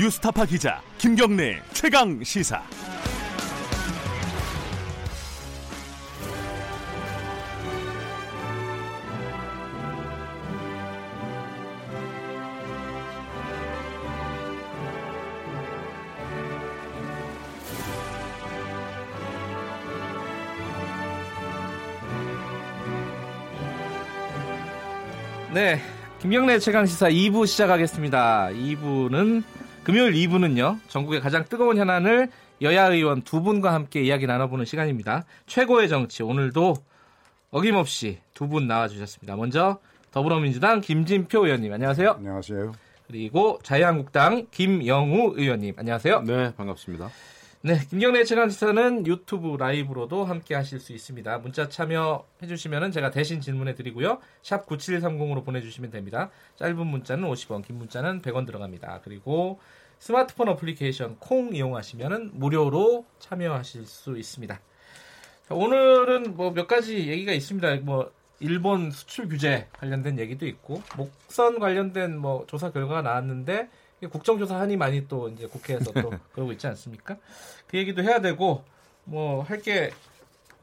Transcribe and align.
뉴스타파 0.00 0.46
기자 0.46 0.80
김경래 0.96 1.60
최강 1.74 2.24
시사. 2.24 2.62
네, 25.52 25.78
김경래 26.22 26.58
최강 26.58 26.86
시사 26.86 27.10
2부 27.10 27.46
시작하겠습니다. 27.46 28.48
2부는 28.54 29.59
금요일 29.84 30.12
2부는요. 30.12 30.78
전국의 30.88 31.20
가장 31.20 31.44
뜨거운 31.44 31.76
현안을 31.78 32.28
여야 32.62 32.88
의원 32.92 33.22
두 33.22 33.42
분과 33.42 33.72
함께 33.72 34.02
이야기 34.02 34.26
나눠보는 34.26 34.64
시간입니다. 34.66 35.24
최고의 35.46 35.88
정치 35.88 36.22
오늘도 36.22 36.76
어김없이 37.50 38.18
두 38.34 38.46
분 38.48 38.66
나와주셨습니다. 38.68 39.36
먼저 39.36 39.78
더불어민주당 40.12 40.80
김진표 40.80 41.46
의원님 41.46 41.72
안녕하세요. 41.72 42.10
안녕하세요. 42.18 42.72
그리고 43.06 43.58
자유한국당 43.62 44.46
김영우 44.50 45.34
의원님 45.36 45.74
안녕하세요. 45.78 46.22
네, 46.22 46.54
반갑습니다. 46.56 47.10
네, 47.62 47.78
김경래 47.90 48.24
최강시사는 48.24 49.06
유튜브 49.06 49.54
라이브로도 49.58 50.24
함께 50.24 50.54
하실 50.54 50.80
수 50.80 50.94
있습니다. 50.94 51.38
문자 51.40 51.68
참여해 51.68 52.46
주시면 52.48 52.90
제가 52.90 53.10
대신 53.10 53.42
질문해 53.42 53.74
드리고요. 53.74 54.18
샵 54.40 54.66
9730으로 54.66 55.44
보내주시면 55.44 55.90
됩니다. 55.90 56.30
짧은 56.56 56.86
문자는 56.86 57.28
50원, 57.28 57.62
긴 57.66 57.76
문자는 57.76 58.22
100원 58.22 58.46
들어갑니다. 58.46 59.02
그리고 59.04 59.60
스마트폰 59.98 60.48
어플리케이션 60.48 61.16
콩 61.18 61.54
이용하시면 61.54 62.30
무료로 62.32 63.04
참여하실 63.18 63.84
수 63.84 64.16
있습니다. 64.16 64.58
자, 65.46 65.54
오늘은 65.54 66.36
뭐 66.36 66.52
몇 66.52 66.66
가지 66.66 67.08
얘기가 67.08 67.32
있습니다. 67.32 67.76
뭐 67.82 68.10
일본 68.38 68.90
수출 68.90 69.28
규제 69.28 69.68
관련된 69.72 70.18
얘기도 70.18 70.46
있고 70.46 70.82
목선 70.96 71.58
관련된 71.58 72.16
뭐 72.16 72.46
조사 72.46 72.70
결과가 72.72 73.02
나왔는데 73.02 73.68
국정조사 74.06 74.58
하니 74.58 74.76
많이 74.76 75.06
또 75.08 75.28
이제 75.28 75.46
국회에서 75.46 75.92
또 75.92 76.10
그러고 76.32 76.52
있지 76.52 76.66
않습니까? 76.66 77.16
그 77.68 77.78
얘기도 77.78 78.02
해야 78.02 78.20
되고 78.20 78.64
뭐 79.04 79.42
할 79.42 79.60
게 79.62 79.90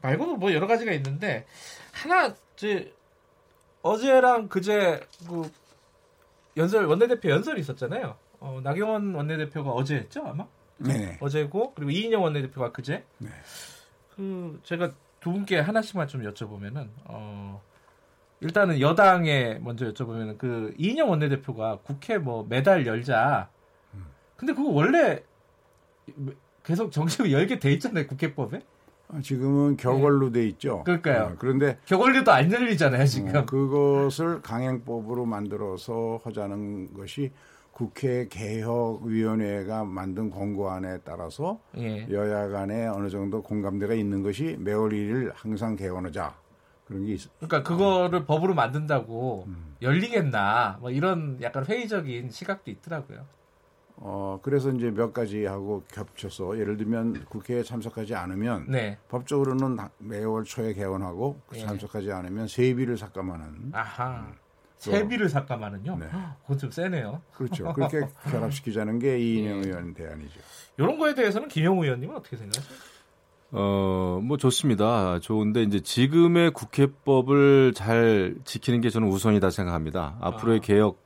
말고도 0.02 0.36
뭐 0.36 0.52
여러 0.52 0.66
가지가 0.66 0.92
있는데 0.92 1.46
하나 1.92 2.34
이제 2.56 2.94
어제랑 3.82 4.48
그제 4.48 5.00
그 5.28 5.50
연설 6.56 6.86
원내대표 6.86 7.30
연설이 7.30 7.60
있었잖아요. 7.60 8.16
어, 8.40 8.60
나경원 8.62 9.14
원내대표가 9.14 9.70
어제였죠 9.70 10.22
아마? 10.24 10.46
네. 10.78 11.18
어제고 11.20 11.74
그리고 11.74 11.90
이인영 11.90 12.22
원내대표가 12.22 12.70
그제. 12.72 13.04
네. 13.18 13.28
그 14.14 14.60
제가 14.64 14.92
두 15.20 15.32
분께 15.32 15.58
하나씩만 15.58 16.06
좀 16.08 16.22
여쭤보면은 16.22 16.88
어. 17.04 17.60
일단은 18.40 18.80
여당에 18.80 19.58
먼저 19.62 19.92
여쭤보면 19.92 20.38
그 20.38 20.74
이인영 20.78 21.10
원내대표가 21.10 21.78
국회 21.82 22.18
뭐 22.18 22.46
매달 22.48 22.86
열자. 22.86 23.50
근데 24.36 24.52
그거 24.52 24.70
원래 24.70 25.22
계속 26.62 26.92
정식으로 26.92 27.32
열게 27.32 27.58
돼 27.58 27.72
있잖아요 27.72 28.06
국회법에. 28.06 28.62
아, 29.08 29.20
지금은 29.22 29.76
격월로 29.76 30.30
돼 30.32 30.46
있죠. 30.48 30.84
그러니까요. 30.84 31.32
어, 31.32 31.36
그런데 31.38 31.78
격월로도 31.86 32.30
안 32.30 32.52
열리잖아요 32.52 33.06
지금. 33.06 33.34
어, 33.34 33.44
그것을 33.44 34.42
강행법으로 34.42 35.24
만들어서 35.24 36.20
하자는 36.22 36.94
것이 36.94 37.32
국회 37.72 38.28
개혁위원회가 38.28 39.84
만든 39.84 40.30
권고안에 40.30 40.98
따라서 41.04 41.60
예. 41.76 42.06
여야 42.10 42.48
간에 42.48 42.86
어느 42.88 43.08
정도 43.08 43.40
공감대가 43.40 43.94
있는 43.94 44.22
것이 44.22 44.56
매월 44.58 44.90
1일 44.90 45.30
항상 45.34 45.76
개원하자 45.76 46.34
그런 46.88 47.04
게 47.04 47.12
있어. 47.12 47.28
그러니까 47.38 47.62
그거를 47.62 48.24
법으로 48.24 48.54
만든다고 48.54 49.44
음. 49.46 49.76
열리겠나 49.82 50.78
뭐 50.80 50.90
이런 50.90 51.38
약간 51.42 51.64
회의적인 51.66 52.30
시각도 52.30 52.70
있더라고요. 52.70 53.26
어 54.00 54.38
그래서 54.42 54.70
이제 54.70 54.90
몇 54.90 55.12
가지 55.12 55.44
하고 55.44 55.82
겹쳐서 55.92 56.58
예를 56.58 56.76
들면 56.76 57.24
국회에 57.26 57.62
참석하지 57.62 58.14
않으면 58.14 58.66
네. 58.68 58.96
법적으로는 59.08 59.76
매월 59.98 60.44
초에 60.44 60.72
개원하고 60.72 61.40
예. 61.54 61.58
참석하지 61.58 62.10
않으면 62.12 62.46
세비를 62.48 62.96
삭감하는 62.96 63.70
아하. 63.72 64.32
또- 64.84 64.92
세비를 64.92 65.28
삭감하는요. 65.28 65.96
네. 65.98 66.06
그건 66.42 66.58
좀 66.58 66.70
세네요. 66.70 67.20
그렇죠. 67.34 67.64
그렇게 67.74 68.06
결합시키자는 68.30 69.00
게 69.00 69.18
이인영 69.18 69.64
예. 69.64 69.68
의원 69.68 69.92
대안이죠. 69.92 70.40
이런 70.78 70.96
거에 70.96 71.14
대해서는 71.16 71.48
김영우 71.48 71.82
의원님은 71.84 72.16
어떻게 72.16 72.36
생각하세요? 72.36 72.78
어, 73.50 74.20
뭐 74.22 74.36
좋습니다. 74.36 75.18
좋은데 75.20 75.62
이제 75.62 75.80
지금의 75.80 76.50
국회법을 76.52 77.72
잘 77.74 78.34
지키는 78.44 78.80
게 78.80 78.90
저는 78.90 79.08
우선이다 79.08 79.50
생각합니다. 79.50 80.16
앞으로의 80.20 80.58
아. 80.58 80.60
개혁 80.60 81.02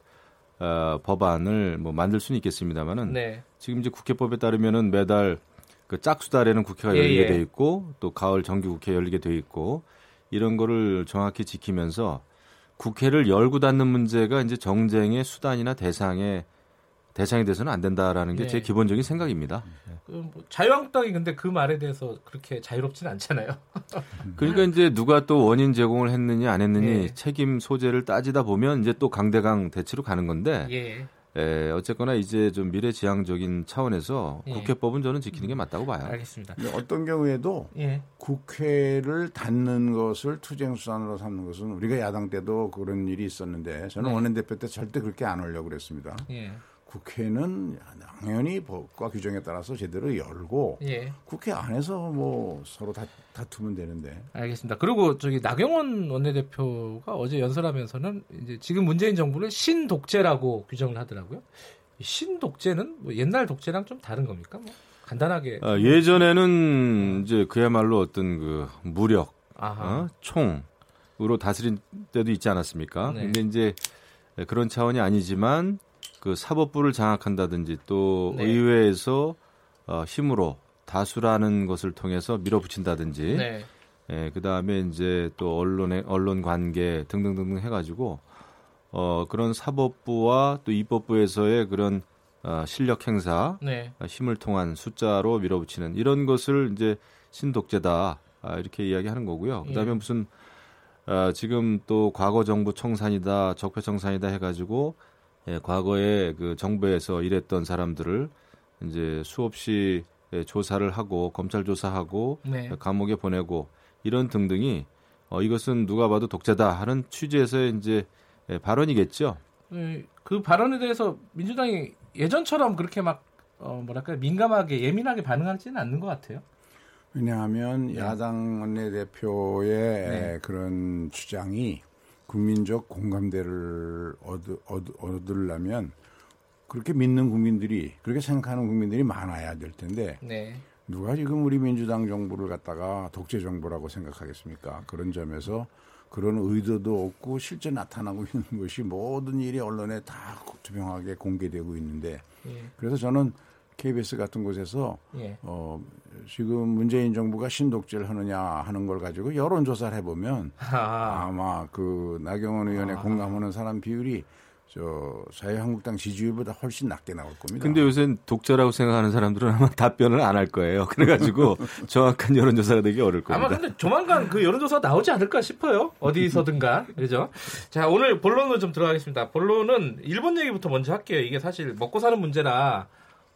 어, 0.58 0.98
법안을 1.03 1.78
뭐 1.78 1.92
만들 1.92 2.20
수는 2.20 2.36
있겠습니다만은 2.38 3.12
네. 3.12 3.42
지금 3.58 3.80
이제 3.80 3.91
국회법에 3.91 4.36
따르면은 4.36 4.91
매달 4.91 5.38
그 5.86 6.00
짝수달에는 6.00 6.62
국회가 6.62 6.94
예, 6.94 7.00
열리게 7.00 7.22
예. 7.22 7.26
돼 7.26 7.41
있고 7.41 7.92
또 8.00 8.12
가을 8.12 8.42
정기 8.42 8.69
국회 8.69 8.94
열리게 8.94 9.19
돼 9.19 9.34
있고 9.36 9.82
이런 10.30 10.56
거를 10.56 11.04
정확히 11.06 11.44
지키면서 11.44 12.22
국회를 12.76 13.28
열고 13.28 13.60
닫는 13.60 13.86
문제가 13.86 14.41
이제 14.41 14.56
정쟁의 14.56 15.22
수단이나 15.24 15.74
대상의 15.74 16.44
대상이 17.14 17.44
돼서는 17.44 17.70
안 17.70 17.80
된다라는 17.80 18.36
게제 18.36 18.58
네. 18.58 18.62
기본적인 18.62 19.02
생각입니다. 19.02 19.62
그뭐 20.06 20.32
자유한국당이 20.48 21.12
근데 21.12 21.34
그 21.34 21.46
말에 21.46 21.78
대해서 21.78 22.16
그렇게 22.24 22.60
자유롭진 22.60 23.06
않잖아요. 23.06 23.48
그러니까 24.36 24.62
이제 24.62 24.92
누가 24.92 25.26
또 25.26 25.44
원인 25.44 25.72
제공을 25.72 26.10
했느냐 26.10 26.50
안 26.50 26.60
했느니 26.60 27.04
예. 27.04 27.08
책임 27.14 27.60
소재를 27.60 28.04
따지다 28.04 28.42
보면 28.42 28.80
이제 28.80 28.92
또 28.98 29.10
강대강 29.10 29.70
대치로 29.70 30.02
가는 30.02 30.26
건데 30.26 30.66
예. 30.70 31.06
에, 31.34 31.70
어쨌거나 31.70 32.12
이제 32.14 32.50
좀 32.50 32.70
미래지향적인 32.70 33.64
차원에서 33.66 34.42
예. 34.46 34.52
국회법은 34.52 35.02
저는 35.02 35.20
지키는 35.20 35.48
게 35.48 35.54
맞다고 35.54 35.86
봐요. 35.86 36.04
알겠습니다. 36.04 36.54
어떤 36.74 37.06
경우에도 37.06 37.68
예. 37.78 38.02
국회를 38.18 39.30
닫는 39.30 39.92
것을 39.92 40.38
투쟁 40.40 40.74
수단으로 40.74 41.16
삼는 41.16 41.46
것은 41.46 41.72
우리가 41.72 41.98
야당 42.00 42.28
때도 42.28 42.70
그런 42.70 43.08
일이 43.08 43.24
있었는데 43.24 43.88
저는 43.88 44.10
네. 44.10 44.14
원내대표 44.14 44.56
때 44.56 44.66
절대 44.66 45.00
그렇게 45.00 45.24
안 45.24 45.40
하려고 45.40 45.70
그랬습니다. 45.70 46.16
예. 46.30 46.52
국회는 46.92 47.78
당연히 48.20 48.60
법과 48.60 49.08
규정에 49.08 49.41
따라서 49.41 49.75
제대로 49.75 50.14
열고 50.14 50.78
예. 50.82 51.10
국회 51.25 51.50
안에서 51.50 52.10
뭐 52.10 52.62
서로 52.66 52.92
다, 52.92 53.06
다투면 53.32 53.75
되는데 53.75 54.22
알겠습니다. 54.34 54.76
그리고 54.76 55.16
저기 55.16 55.41
나경원 55.41 56.10
원내대표가 56.10 57.14
어제 57.14 57.41
연설하면서는 57.41 58.25
이제 58.42 58.58
지금 58.60 58.84
문재인 58.84 59.16
정부를 59.16 59.50
신독재라고 59.50 60.66
규정을 60.69 60.98
하더라고요. 60.98 61.42
이 61.98 62.04
신독재는 62.04 62.97
뭐 62.98 63.14
옛날 63.14 63.47
독재랑 63.47 63.86
좀 63.86 63.98
다른 64.00 64.26
겁니까? 64.26 64.59
뭐 64.59 64.70
간단하게. 65.06 65.60
어, 65.62 65.78
예전에는 65.78 67.22
이제 67.24 67.47
그야말로 67.48 68.00
어떤 68.00 68.38
그 68.38 68.69
무력, 68.82 69.32
아하. 69.56 70.00
어? 70.00 70.09
총으로 70.20 71.38
다스린 71.41 71.78
때도 72.12 72.30
있지 72.30 72.50
않았습니까? 72.50 73.12
네. 73.12 73.22
근데 73.22 73.41
이제 73.41 73.74
그런 74.47 74.69
차원이 74.69 75.00
아니지만 75.00 75.78
그 76.22 76.37
사법부를 76.37 76.93
장악한다든지 76.93 77.78
또 77.84 78.34
네. 78.37 78.44
의회에서 78.44 79.34
어, 79.88 80.05
힘으로 80.06 80.56
다수라는 80.84 81.66
것을 81.66 81.91
통해서 81.91 82.38
밀어붙인다든지 82.38 83.37
네. 83.38 83.65
예, 84.09 84.31
그다음에 84.33 84.78
이제 84.81 85.31
또 85.37 85.59
언론의 85.59 86.05
언론 86.06 86.41
관계 86.41 87.05
등등등등 87.09 87.59
해 87.59 87.69
가지고 87.69 88.21
어 88.92 89.27
그런 89.28 89.53
사법부와 89.53 90.60
또 90.63 90.71
입법부에서의 90.71 91.66
그런 91.66 92.03
어, 92.45 92.63
실력 92.68 93.09
행사, 93.09 93.59
네. 93.60 93.92
어, 93.98 94.04
힘을 94.07 94.36
통한 94.36 94.77
숫자로 94.77 95.41
밀어붙이는 95.41 95.97
이런 95.97 96.25
것을 96.25 96.71
이제 96.72 96.95
신독재다 97.33 98.21
아, 98.42 98.59
이렇게 98.59 98.86
이야기하는 98.86 99.25
거고요. 99.25 99.65
그다음에 99.65 99.91
예. 99.91 99.95
무슨 99.95 100.27
어, 101.07 101.33
지금 101.33 101.80
또 101.89 102.13
과거 102.13 102.45
정부 102.45 102.72
청산이다, 102.72 103.54
적폐 103.54 103.80
청산이다 103.80 104.28
해가지고 104.28 104.95
예, 105.48 105.59
과거에 105.62 106.34
그 106.34 106.56
정부에서 106.56 107.22
일했던 107.22 107.65
사람들을 107.65 108.28
이제 108.84 109.22
수없이 109.24 110.04
예, 110.33 110.44
조사를 110.44 110.89
하고 110.91 111.30
검찰 111.30 111.65
조사하고 111.65 112.39
네. 112.44 112.71
감옥에 112.78 113.16
보내고 113.16 113.68
이런 114.03 114.28
등등이 114.28 114.86
어, 115.28 115.42
이것은 115.42 115.86
누가 115.86 116.09
봐도 116.09 116.27
독재다 116.27 116.71
하는 116.71 117.04
취지에서의 117.10 117.74
이제 117.77 118.06
예, 118.50 118.59
발언이겠죠. 118.59 119.36
그, 119.68 120.06
그 120.22 120.42
발언에 120.42 120.78
대해서 120.78 121.16
민주당이 121.33 121.92
예전처럼 122.15 122.77
그렇게 122.77 123.00
막 123.00 123.24
어, 123.59 123.83
뭐랄까 123.84 124.16
민감하게 124.16 124.83
예민하게 124.83 125.22
반응하지는 125.22 125.80
않는 125.80 126.00
것 126.00 126.06
같아요. 126.06 126.42
왜냐하면 127.15 127.89
네. 127.89 127.98
야당 127.98 128.60
원내대표의 128.60 129.71
네. 130.09 130.39
그런 130.42 131.10
주장이 131.12 131.83
국민적 132.32 132.88
공감대를 132.88 134.14
얻, 134.22 134.40
얻, 134.64 134.84
얻으려면 134.98 135.92
그렇게 136.66 136.94
믿는 136.94 137.28
국민들이 137.28 137.92
그렇게 138.00 138.22
생각하는 138.22 138.66
국민들이 138.66 139.02
많아야 139.02 139.54
될 139.56 139.70
텐데 139.72 140.18
네. 140.22 140.56
누가 140.88 141.14
지금 141.14 141.44
우리 141.44 141.58
민주당 141.58 142.08
정부를 142.08 142.48
갖다가 142.48 143.10
독재 143.12 143.40
정부라고 143.40 143.90
생각하겠습니까? 143.90 144.84
그런 144.86 145.12
점에서 145.12 145.66
그런 146.08 146.38
의도도 146.38 147.06
없고 147.06 147.38
실제 147.38 147.70
나타나고 147.70 148.24
있는 148.32 148.62
것이 148.62 148.82
모든 148.82 149.38
일이 149.38 149.60
언론에 149.60 150.00
다 150.00 150.42
투명하게 150.62 151.16
공개되고 151.16 151.76
있는데 151.76 152.22
예. 152.46 152.64
그래서 152.78 152.96
저는 152.96 153.34
KBS 153.77 154.16
같은 154.16 154.45
곳에서 154.45 154.98
예. 155.19 155.36
어, 155.42 155.80
지금 156.28 156.69
문재인 156.69 157.13
정부가 157.15 157.48
신독재를 157.48 158.09
하느냐 158.09 158.39
하는 158.41 158.86
걸 158.86 159.01
가지고 159.01 159.34
여론 159.34 159.65
조사를 159.65 159.97
해보면 159.98 160.53
아, 160.71 161.24
아마 161.28 161.66
그 161.72 162.19
나경원 162.22 162.69
의원에 162.69 162.95
공감하는 162.95 163.51
사람 163.53 163.80
비율이 163.80 164.24
저 164.69 165.22
자유한국당 165.34 165.98
지지율보다 165.98 166.53
훨씬 166.53 166.89
낮게 166.89 167.13
나올 167.13 167.28
겁니다. 167.39 167.63
근데 167.63 167.83
요새 167.83 168.16
독재라고 168.24 168.71
생각하는 168.71 169.10
사람들은 169.10 169.51
아마 169.53 169.69
답변을 169.69 170.18
안 170.22 170.34
할 170.34 170.47
거예요. 170.47 170.86
그래가지고 170.86 171.59
정확한 171.89 172.36
여론조사가 172.36 172.80
되기 172.80 173.03
어려울 173.03 173.22
아마 173.27 173.48
겁니다. 173.48 173.60
근데 173.60 173.77
조만간 173.77 174.30
그 174.30 174.42
여론조사 174.42 174.78
나오지 174.78 175.10
않을까 175.10 175.42
싶어요. 175.42 175.92
어디서든가. 176.01 176.86
그죠? 176.97 177.28
자, 177.68 177.86
오늘 177.86 178.22
본론으로 178.22 178.59
좀 178.60 178.72
들어가겠습니다. 178.72 179.28
본론은 179.30 179.98
일본 180.04 180.39
얘기부터 180.39 180.71
먼저 180.71 180.92
할게요. 180.95 181.21
이게 181.21 181.39
사실 181.39 181.75
먹고 181.78 181.98
사는 181.98 182.18
문제라, 182.18 182.86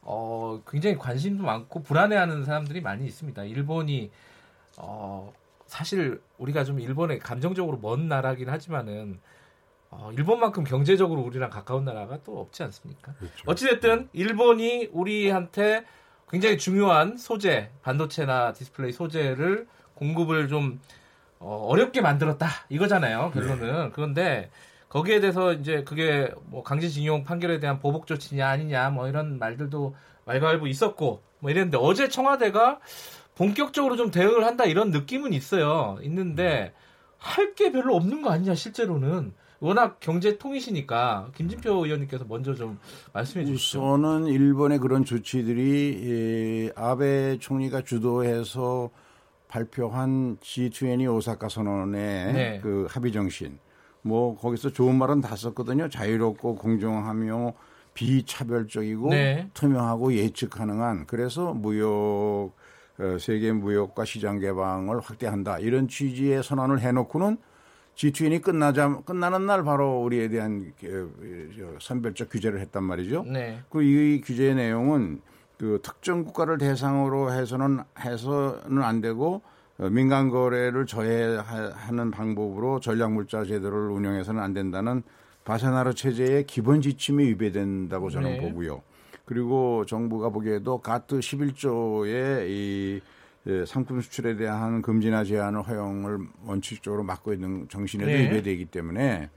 어, 0.09 0.63
굉장히 0.69 0.97
관심도 0.97 1.43
많고 1.43 1.83
불안해하는 1.83 2.45
사람들이 2.45 2.81
많이 2.81 3.05
있습니다. 3.07 3.43
일본이, 3.45 4.13
어, 4.77 5.33
사실 5.67 6.23
우리가 6.39 6.63
좀 6.63 6.79
일본에 6.79 7.19
감정적으로 7.19 7.79
먼 7.83 8.09
나라긴 8.09 8.49
하지만은, 8.49 9.19
어, 9.91 10.11
일본만큼 10.13 10.63
경제적으로 10.63 11.23
우리랑 11.23 11.51
가까운 11.51 11.85
나라가 11.85 12.19
또 12.23 12.41
없지 12.41 12.63
않습니까? 12.63 13.15
어찌됐든 13.47 14.09
일본이 14.13 14.89
우리한테 14.93 15.85
굉장히 16.29 16.57
중요한 16.57 17.17
소재, 17.17 17.71
반도체나 17.83 18.53
디스플레이 18.53 18.93
소재를 18.93 19.67
공급을 19.95 20.49
좀 20.49 20.81
어렵게 21.39 22.01
만들었다 22.01 22.49
이거잖아요 22.69 23.31
결론은 23.33 23.93
그런데 23.93 24.51
거기에 24.89 25.21
대해서 25.21 25.53
이제 25.53 25.83
그게 25.85 26.31
뭐 26.47 26.63
강제징용 26.63 27.25
판결에 27.25 27.59
대한 27.61 27.79
보복 27.81 28.07
조치냐 28.07 28.49
아니냐 28.49 28.91
뭐 28.91 29.09
이런 29.09 29.39
말들도 29.39 29.95
말발부 30.25 30.69
있었고 30.69 31.23
뭐 31.41 31.51
이랬는데 31.51 31.79
어제 31.81 32.09
청와대가 32.09 32.81
본격적으로 33.35 33.97
좀 33.97 34.11
대응을 34.11 34.45
한다 34.45 34.65
이런 34.65 34.91
느낌은 34.91 35.33
있어요 35.33 35.99
있는데 36.03 36.73
할 37.19 37.55
게 37.55 37.73
별로 37.73 37.97
없는 37.97 38.23
거 38.23 38.31
아니냐 38.31 38.55
실제로는 38.55 39.33
워낙 39.59 39.99
경제 40.01 40.37
통이시니까 40.37 41.31
김진표 41.35 41.87
의원님께서 41.87 42.27
먼저 42.29 42.55
좀 42.55 42.79
말씀해 43.15 43.47
주시죠. 43.47 43.79
우선은 43.79 44.27
일본의 44.27 44.79
그런 44.79 45.05
조치들이 45.05 46.67
예, 46.67 46.73
아베 46.77 47.39
총리가 47.39 47.83
주도해서 47.83 48.91
발표한 49.49 50.37
G20 50.39 51.13
오사카 51.15 51.49
선언의 51.49 52.33
네. 52.35 52.61
그 52.63 52.87
합의 52.91 53.13
정신. 53.13 53.59
뭐 54.07 54.37
거기서 54.39 54.71
좋은 54.71 54.95
말은 54.95 55.21
다 55.21 55.35
썼거든요. 55.35 55.89
자유롭고 55.89 56.55
공정하며 56.57 57.55
비차별적이고 57.93 59.11
네. 59.11 59.51
투명하고 59.53 60.15
예측 60.15 60.51
가능한 60.51 61.07
그래서 61.07 61.53
무역 61.53 62.53
어, 62.99 63.19
세계 63.19 63.53
무역과 63.53 64.05
시장 64.05 64.39
개방을 64.39 65.01
확대한다 65.01 65.59
이런 65.59 65.89
취지의 65.89 66.43
선언을 66.43 66.81
해놓고는 66.81 67.37
G20이 67.97 68.43
끝나자 68.43 69.01
끝나는 69.05 69.47
날 69.47 69.65
바로 69.65 70.03
우리에 70.03 70.29
대한 70.29 70.73
그, 70.79 71.51
저, 71.59 71.79
선별적 71.81 72.29
규제를 72.31 72.61
했단 72.61 72.85
말이죠. 72.85 73.25
네. 73.25 73.61
그이 73.71 74.21
규제 74.21 74.55
내용은 74.55 75.21
그 75.59 75.81
특정 75.83 76.23
국가를 76.25 76.59
대상으로 76.59 77.33
해서는 77.33 77.81
해서는 77.99 78.83
안 78.83 79.01
되고 79.01 79.37
어, 79.37 79.56
민간 79.79 80.31
거래를 80.31 80.87
저해하는 80.87 82.11
방법으로 82.11 82.81
전략 82.81 83.13
물자 83.13 83.45
제도를 83.45 83.91
운영해서는 83.91 84.43
안 84.43 84.55
된다는 84.55 85.03
바세나르 85.45 85.95
체제의 85.95 86.47
기본 86.47 86.81
지침이 86.81 87.25
위배된다고 87.25 88.11
저는 88.11 88.33
네. 88.33 88.41
보고요. 88.41 88.83
그리고 89.25 89.85
정부가 89.87 90.31
보기에도 90.31 90.79
가트 90.79 91.19
11조의 91.19 92.49
이 92.49 93.01
예, 93.49 93.65
상품 93.65 94.01
수출에 94.01 94.37
대한 94.37 94.83
금지나 94.83 95.23
제한을 95.23 95.63
허용을 95.63 96.19
원칙적으로 96.47 97.05
막고 97.05 97.33
있는 97.33 97.69
정신에도 97.69 98.11
네. 98.11 98.25
위배되기 98.25 98.67
때문에 98.67 99.31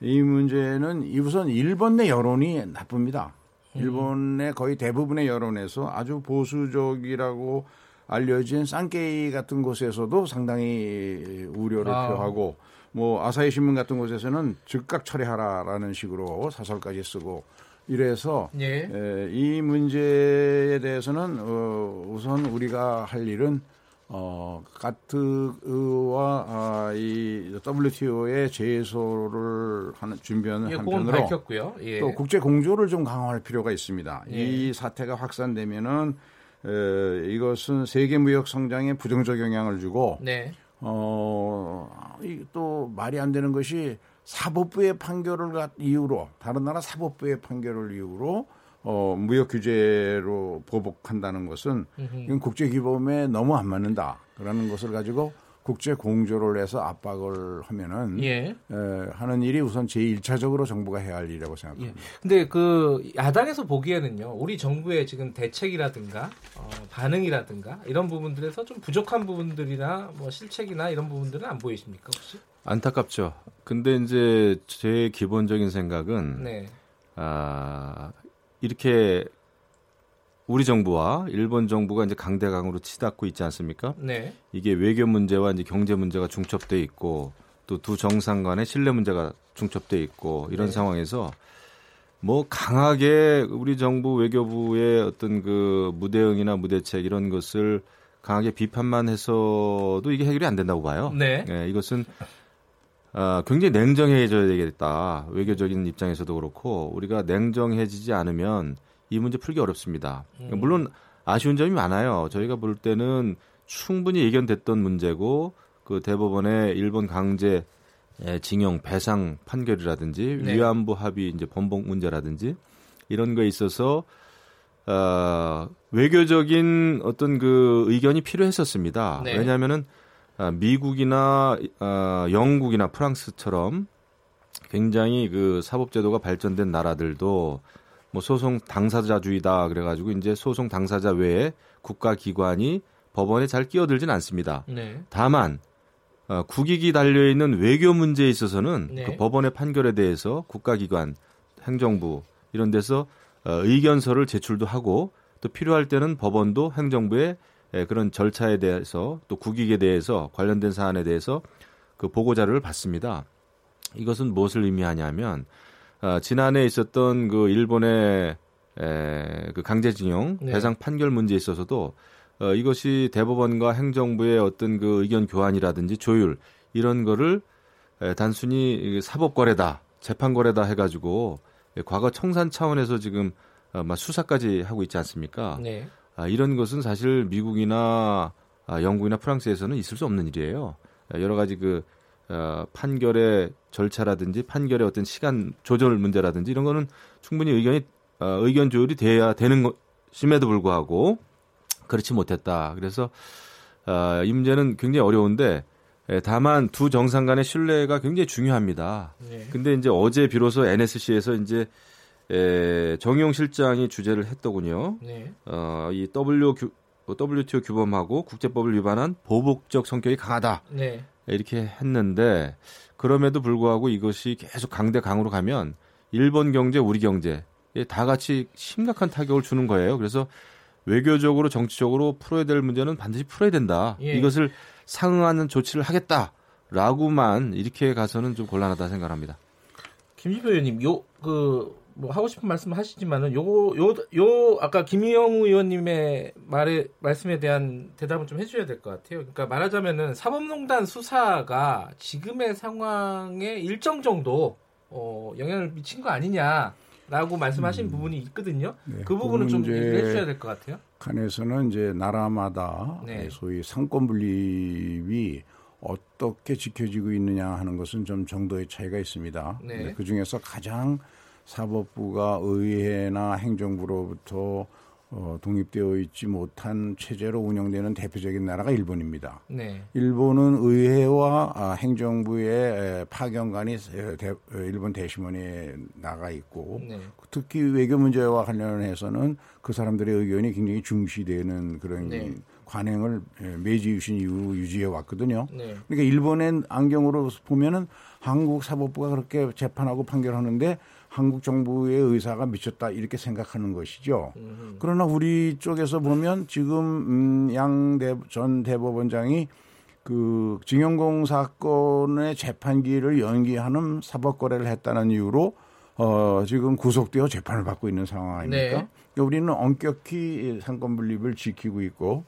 이 0.00 0.22
문제는 0.22 1.02
이 1.02 1.18
우선 1.18 1.48
일본 1.48 1.96
내 1.96 2.08
여론이 2.08 2.66
나쁩니다. 2.66 3.32
음. 3.74 3.80
일본의 3.80 4.52
거의 4.52 4.76
대부분의 4.76 5.26
여론에서 5.26 5.90
아주 5.92 6.20
보수적이라고 6.20 7.66
알려진 8.08 8.64
쌍케이 8.64 9.30
같은 9.30 9.62
곳에서도 9.62 10.26
상당히 10.26 11.46
우려를 11.54 11.92
아. 11.92 12.08
표하고 12.08 12.56
뭐 12.90 13.24
아사히 13.24 13.50
신문 13.50 13.74
같은 13.74 13.98
곳에서는 13.98 14.56
즉각 14.64 15.04
처리하라라는 15.04 15.92
식으로 15.92 16.50
사설까지 16.50 17.02
쓰고 17.04 17.44
이래서 17.86 18.50
예. 18.58 18.88
에, 18.92 19.28
이 19.30 19.62
문제에 19.62 20.78
대해서는 20.80 21.38
어, 21.40 22.04
우선 22.08 22.46
우리가 22.46 23.04
할 23.04 23.28
일은 23.28 23.60
어, 24.10 24.64
가트와 24.74 26.46
아, 26.48 26.92
이 26.94 27.60
WTO의 27.66 28.50
제소를 28.50 29.92
하는 29.98 30.16
준비하는 30.22 30.70
예, 30.70 30.76
한편으로 30.76 31.12
밝혔고요. 31.12 31.74
예. 31.82 32.00
또 32.00 32.12
국제 32.14 32.38
공조를 32.38 32.88
좀 32.88 33.04
강화할 33.04 33.40
필요가 33.40 33.70
있습니다. 33.70 34.24
예. 34.32 34.44
이 34.44 34.72
사태가 34.72 35.14
확산되면은 35.14 36.16
에, 36.66 37.26
이것은 37.32 37.86
세계 37.86 38.18
무역 38.18 38.48
성장에 38.48 38.94
부정적 38.94 39.38
영향을 39.40 39.78
주고 39.78 40.18
네. 40.20 40.52
어, 40.80 41.88
이 42.22 42.44
또 42.52 42.90
말이 42.94 43.18
안 43.20 43.30
되는 43.32 43.52
것이 43.52 43.98
사법부의 44.24 44.98
판결을 44.98 45.52
갖 45.52 45.70
이유로 45.78 46.28
다른 46.38 46.64
나라 46.64 46.80
사법부의 46.80 47.40
판결을 47.40 47.92
이유로 47.94 48.46
어, 48.82 49.16
무역 49.18 49.48
규제로 49.48 50.62
보복한다는 50.66 51.46
것은 51.46 51.86
이건 52.24 52.38
국제 52.40 52.68
기범에 52.68 53.26
너무 53.28 53.56
안 53.56 53.66
맞는다. 53.66 54.18
그러는 54.36 54.68
것을 54.68 54.92
가지고 54.92 55.32
국제 55.68 55.92
공조를 55.92 56.62
해서 56.62 56.80
압박을 56.80 57.60
하면은 57.64 58.24
예. 58.24 58.56
에, 58.70 58.74
하는 59.12 59.42
일이 59.42 59.60
우선 59.60 59.86
제1차적으로 59.86 60.64
정부가 60.64 60.98
해야 60.98 61.16
할 61.16 61.28
일이라고 61.28 61.52
예. 61.52 61.56
생각합니다. 61.60 62.00
근데 62.22 62.48
그 62.48 63.12
야당에서 63.14 63.66
보기에는요, 63.66 64.34
우리 64.38 64.56
정부의 64.56 65.06
지금 65.06 65.34
대책이라든가 65.34 66.30
어, 66.56 66.70
반응이라든가 66.88 67.80
이런 67.84 68.08
부분들에서 68.08 68.64
좀 68.64 68.80
부족한 68.80 69.26
부분들이나 69.26 70.12
뭐 70.16 70.30
실책이나 70.30 70.88
이런 70.88 71.10
부분들은 71.10 71.46
안 71.46 71.58
보이십니까 71.58 72.04
혹시? 72.14 72.38
안타깝죠. 72.64 73.34
근데 73.64 73.96
이제 73.96 74.58
제 74.66 75.10
기본적인 75.12 75.68
생각은 75.68 76.44
네. 76.44 76.66
아, 77.14 78.10
이렇게 78.62 79.26
우리 80.48 80.64
정부와 80.64 81.26
일본 81.28 81.68
정부가 81.68 82.04
이제 82.04 82.14
강대강으로 82.14 82.78
치닫고 82.80 83.26
있지 83.26 83.42
않습니까? 83.44 83.94
네. 83.98 84.32
이게 84.52 84.72
외교 84.72 85.06
문제와 85.06 85.52
이제 85.52 85.62
경제 85.62 85.94
문제가 85.94 86.26
중첩돼 86.26 86.80
있고 86.80 87.32
또 87.66 87.76
두 87.76 87.96
정상 87.98 88.42
간의 88.42 88.64
신뢰 88.64 88.90
문제가 88.90 89.32
중첩돼 89.54 90.00
있고 90.02 90.48
이런 90.50 90.68
네. 90.68 90.72
상황에서 90.72 91.30
뭐 92.20 92.46
강하게 92.48 93.46
우리 93.50 93.76
정부 93.76 94.14
외교부의 94.14 95.02
어떤 95.02 95.42
그 95.42 95.92
무대응이나 95.94 96.56
무대책 96.56 97.04
이런 97.04 97.28
것을 97.28 97.82
강하게 98.22 98.50
비판만 98.52 99.08
해서도 99.10 100.02
이게 100.12 100.24
해결이 100.24 100.46
안 100.46 100.56
된다고 100.56 100.82
봐요. 100.82 101.12
네. 101.14 101.44
예, 101.48 101.68
이것은 101.68 102.06
아, 103.12 103.42
굉장히 103.46 103.70
냉정해져야 103.70 104.46
되겠다. 104.48 105.26
외교적인 105.30 105.86
입장에서도 105.86 106.34
그렇고 106.34 106.90
우리가 106.94 107.22
냉정해지지 107.22 108.14
않으면 108.14 108.76
이 109.10 109.18
문제 109.18 109.38
풀기 109.38 109.60
어렵습니다. 109.60 110.24
음. 110.40 110.50
물론 110.58 110.88
아쉬운 111.24 111.56
점이 111.56 111.70
많아요. 111.70 112.28
저희가 112.30 112.56
볼 112.56 112.74
때는 112.76 113.36
충분히 113.66 114.24
예견됐던 114.24 114.78
문제고 114.78 115.54
그 115.84 116.00
대법원의 116.00 116.76
일본 116.76 117.06
강제 117.06 117.64
예, 118.26 118.38
징용 118.40 118.80
배상 118.80 119.38
판결이라든지 119.44 120.40
네. 120.42 120.54
위안부 120.54 120.92
합의 120.92 121.28
이제 121.28 121.46
번복 121.46 121.86
문제라든지 121.86 122.56
이런 123.08 123.34
거에 123.34 123.46
있어서 123.46 124.02
어, 124.86 125.68
외교적인 125.92 127.02
어떤 127.04 127.38
그 127.38 127.84
의견이 127.88 128.22
필요했었습니다. 128.22 129.22
네. 129.24 129.36
왜냐하면은 129.36 129.86
아, 130.36 130.50
미국이나 130.50 131.58
아, 131.78 132.26
영국이나 132.30 132.88
프랑스처럼 132.88 133.86
굉장히 134.70 135.28
그 135.28 135.60
사법제도가 135.62 136.18
발전된 136.18 136.70
나라들도 136.70 137.60
뭐 138.10 138.22
소송 138.22 138.58
당사자주의다 138.58 139.68
그래가지고 139.68 140.12
이제 140.12 140.34
소송 140.34 140.68
당사자 140.68 141.10
외에 141.10 141.52
국가기관이 141.82 142.82
법원에 143.12 143.46
잘 143.46 143.68
끼어들진 143.68 144.10
않습니다. 144.10 144.64
네. 144.66 145.02
다만 145.10 145.58
어, 146.28 146.42
국익이 146.42 146.92
달려 146.92 147.28
있는 147.28 147.58
외교 147.58 147.92
문제에 147.94 148.28
있어서는 148.28 148.88
네. 148.92 149.04
그 149.04 149.16
법원의 149.16 149.52
판결에 149.52 149.92
대해서 149.92 150.44
국가기관, 150.46 151.16
행정부 151.62 152.22
이런 152.52 152.70
데서 152.70 153.06
어, 153.44 153.52
의견서를 153.64 154.26
제출도 154.26 154.66
하고 154.66 155.12
또 155.40 155.48
필요할 155.48 155.86
때는 155.88 156.16
법원도 156.16 156.72
행정부의 156.76 157.36
예, 157.74 157.84
그런 157.84 158.10
절차에 158.10 158.58
대해서 158.58 159.20
또 159.28 159.36
국익에 159.36 159.76
대해서 159.76 160.30
관련된 160.32 160.72
사안에 160.72 161.02
대해서 161.02 161.42
그 161.96 162.08
보고 162.08 162.34
자료를 162.34 162.60
받습니다. 162.60 163.24
이것은 163.94 164.32
무엇을 164.32 164.64
의미하냐면 164.64 165.44
어, 166.00 166.20
지난해 166.20 166.64
있었던 166.64 167.28
그 167.28 167.48
일본의 167.48 168.36
에, 168.80 169.52
그 169.54 169.62
강제징용 169.62 170.38
네. 170.40 170.52
배상 170.52 170.76
판결 170.76 171.10
문제에 171.10 171.36
있어서도 171.36 171.94
어, 172.40 172.54
이것이 172.54 173.10
대법원과 173.12 173.72
행정부의 173.72 174.38
어떤 174.38 174.78
그 174.78 175.02
의견 175.02 175.26
교환이라든지 175.26 175.96
조율 175.96 176.38
이런 176.72 177.04
거를 177.04 177.40
에, 178.00 178.14
단순히 178.14 179.00
사법 179.02 179.34
거래다, 179.34 179.82
재판 180.00 180.34
거래다 180.34 180.62
해가지고 180.62 181.40
예, 181.76 181.82
과거 181.84 182.10
청산 182.10 182.50
차원에서 182.50 182.98
지금 182.98 183.32
어, 183.72 183.82
막 183.82 183.96
수사까지 183.96 184.62
하고 184.62 184.82
있지 184.82 184.96
않습니까? 184.98 185.58
네. 185.60 185.88
아, 186.16 186.26
이런 186.26 186.56
것은 186.56 186.82
사실 186.82 187.24
미국이나 187.24 188.32
아, 188.66 188.82
영국이나 188.82 189.16
프랑스에서는 189.16 189.76
있을 189.76 189.96
수 189.96 190.04
없는 190.04 190.28
일이에요. 190.28 190.76
아, 191.12 191.20
여러 191.20 191.36
가지 191.36 191.56
그 191.56 191.82
어, 192.28 192.66
판결의 192.72 193.52
절차라든지 193.70 194.42
판결의 194.42 194.86
어떤 194.86 195.04
시간 195.04 195.52
조절 195.62 195.96
문제라든지 195.98 196.50
이런 196.50 196.64
거는 196.64 196.88
충분히 197.20 197.52
의견이 197.52 197.82
어, 198.20 198.38
의견 198.42 198.70
조율이 198.70 198.96
돼야 198.96 199.32
되는 199.32 199.62
것임에도 199.62 200.46
불구하고 200.48 201.18
그렇지 201.86 202.14
못했다. 202.14 202.74
그래서 202.74 203.10
어, 203.86 204.22
이 204.24 204.32
문제는 204.32 204.76
굉장히 204.76 205.06
어려운데 205.06 205.64
예, 206.10 206.20
다만 206.20 206.68
두 206.68 206.88
정상 206.88 207.26
간의 207.26 207.44
신뢰가 207.44 208.00
굉장히 208.00 208.26
중요합니다. 208.26 209.14
네. 209.28 209.46
근데 209.50 209.74
이제 209.74 209.90
어제 209.90 210.26
비로소 210.26 210.66
NSC에서 210.66 211.34
이제 211.34 211.66
에, 212.30 212.96
정용 212.98 213.32
실장이 213.32 213.88
주재를 213.88 214.26
했더군요. 214.26 214.98
네. 215.02 215.32
어, 215.44 215.90
이 215.92 216.08
W 216.12 216.54
규, 216.54 216.70
WTO 217.08 217.60
규범하고 217.60 218.22
국제법을 218.22 218.74
위반한 218.74 219.16
보복적 219.24 219.86
성격이 219.86 220.16
강하다. 220.16 220.62
네. 220.70 221.04
이렇게 221.28 221.70
했는데 221.80 222.56
그럼에도 222.96 223.40
불구하고 223.40 223.88
이것이 223.88 224.36
계속 224.38 224.70
강대 224.70 225.00
강으로 225.00 225.30
가면 225.30 225.74
일본 226.10 226.52
경제, 226.52 226.78
우리 226.78 226.98
경제 227.00 227.44
다 227.86 228.06
같이 228.06 228.48
심각한 228.54 229.10
타격을 229.10 229.42
주는 229.42 229.66
거예요. 229.66 229.98
그래서 229.98 230.26
외교적으로 230.84 231.48
정치적으로 231.48 232.16
풀어야 232.18 232.44
될 232.44 232.62
문제는 232.62 232.96
반드시 232.96 233.24
풀어야 233.24 233.50
된다. 233.50 233.96
예. 234.00 234.14
이것을 234.14 234.50
상응하는 234.86 235.48
조치를 235.48 235.82
하겠다라고만 235.82 237.52
이렇게 237.54 237.92
가서는 237.92 238.34
좀 238.34 238.46
곤란하다 238.46 238.88
생각합니다. 238.88 239.36
김지표 240.16 240.48
의원님, 240.48 240.82
요, 240.82 241.02
그, 241.22 241.76
뭐 242.00 242.12
하고 242.12 242.28
싶은 242.28 242.48
말씀 242.48 242.72
하시지만은 242.72 243.32
요거, 243.32 243.74
요, 243.76 243.94
요, 244.16 244.56
아까 244.60 244.84
김영우 244.84 245.48
의원님의 245.48 246.32
말에, 246.46 246.86
말씀에 247.00 247.40
대한 247.40 247.90
대답은 247.96 248.28
좀 248.28 248.38
해줘야 248.38 248.66
될 248.66 248.80
것 248.80 248.90
같아요. 248.90 249.18
그러니까 249.18 249.46
말하자면은 249.46 250.14
사법농단 250.14 250.86
수사가 250.86 251.90
지금의 251.98 252.54
상황에 252.54 253.54
일정 253.58 254.00
정도, 254.00 254.56
어, 254.90 255.32
영향을 255.38 255.72
미친 255.72 256.00
거 256.00 256.10
아니냐라고 256.10 257.36
말씀하신 257.36 257.88
부분이 257.88 258.16
있거든요. 258.18 258.76
네, 258.84 259.02
그 259.04 259.16
부분은 259.16 259.48
좀 259.48 259.62
얘기를 259.66 259.96
해주셔야 259.96 260.24
될 260.24 260.38
것 260.38 260.48
같아요. 260.48 260.78
칸에서는 261.00 261.68
이제 261.70 261.92
나라마다 261.96 263.00
네. 263.04 263.28
소위 263.28 263.60
상권 263.64 264.06
분립이 264.06 265.42
어떻게 265.80 266.54
지켜지고 266.54 267.10
있느냐 267.12 267.48
하는 267.48 267.76
것은 267.76 268.04
좀 268.04 268.24
정도의 268.24 268.68
차이가 268.68 268.98
있습니다. 268.98 269.58
네. 269.64 269.94
그 269.94 270.04
중에서 270.04 270.38
가장 270.40 271.00
사법부가 271.58 272.40
의회나 272.42 273.34
행정부로부터 273.34 274.66
어, 275.10 275.38
독립되어 275.40 275.96
있지 275.96 276.26
못한 276.26 276.94
체제로 276.98 277.40
운영되는 277.40 277.94
대표적인 277.94 278.44
나라가 278.44 278.70
일본입니다. 278.70 279.40
네. 279.48 279.82
일본은 279.94 280.58
의회와 280.60 281.52
아, 281.56 281.72
행정부의 281.78 283.00
에, 283.00 283.04
파견관이 283.08 283.72
에, 283.72 284.16
대- 284.18 284.28
어, 284.28 284.36
일본 284.52 284.92
대심원에 284.92 285.76
나가 285.94 286.30
있고 286.30 286.82
네. 286.86 287.00
특히 287.30 287.60
외교 287.62 287.96
문제와 287.96 288.44
관련해서는 288.44 289.38
그 289.62 289.72
사람들의 289.72 290.14
의견이 290.14 290.52
굉장히 290.52 290.82
중시되는 290.82 291.78
그런 291.78 292.10
네. 292.10 292.34
관행을 292.66 293.22
에, 293.40 293.56
메이지 293.56 293.88
유신 293.88 294.16
이후 294.16 294.54
유지해 294.54 294.84
왔거든요. 294.84 295.46
네. 295.50 295.74
그러니까 295.88 296.02
일본의 296.06 296.64
안경으로 296.68 297.30
보면은 297.46 297.88
한국 298.20 298.62
사법부가 298.62 299.08
그렇게 299.08 299.48
재판하고 299.54 300.04
판결하는데 300.04 300.76
한국 301.08 301.42
정부의 301.42 301.98
의사가 302.00 302.46
미쳤다 302.46 302.90
이렇게 302.90 303.16
생각하는 303.16 303.72
것이죠. 303.72 304.32
음, 304.36 304.76
그러나 304.78 305.04
우리 305.04 305.56
쪽에서 305.58 306.00
보면 306.00 306.46
지금 306.46 307.48
음, 307.48 307.54
양전 307.54 308.62
대법원장이 308.62 309.48
그 310.04 310.58
증영공 310.64 311.26
사건의 311.26 312.34
재판기를 312.34 313.20
연기하는 313.20 314.00
사법 314.02 314.38
거래를 314.38 314.66
했다는 314.66 315.10
이유로 315.10 315.54
어 315.96 316.44
지금 316.46 316.76
구속되어 316.76 317.28
재판을 317.28 317.64
받고 317.64 317.88
있는 317.88 318.06
상황 318.06 318.38
아닙니까? 318.38 318.56
네. 318.56 318.88
그러니까 319.12 319.22
우리는 319.22 319.52
엄격히 319.52 320.60
상권 320.62 320.96
분립을 320.96 321.34
지키고 321.34 321.82
있고 321.82 322.24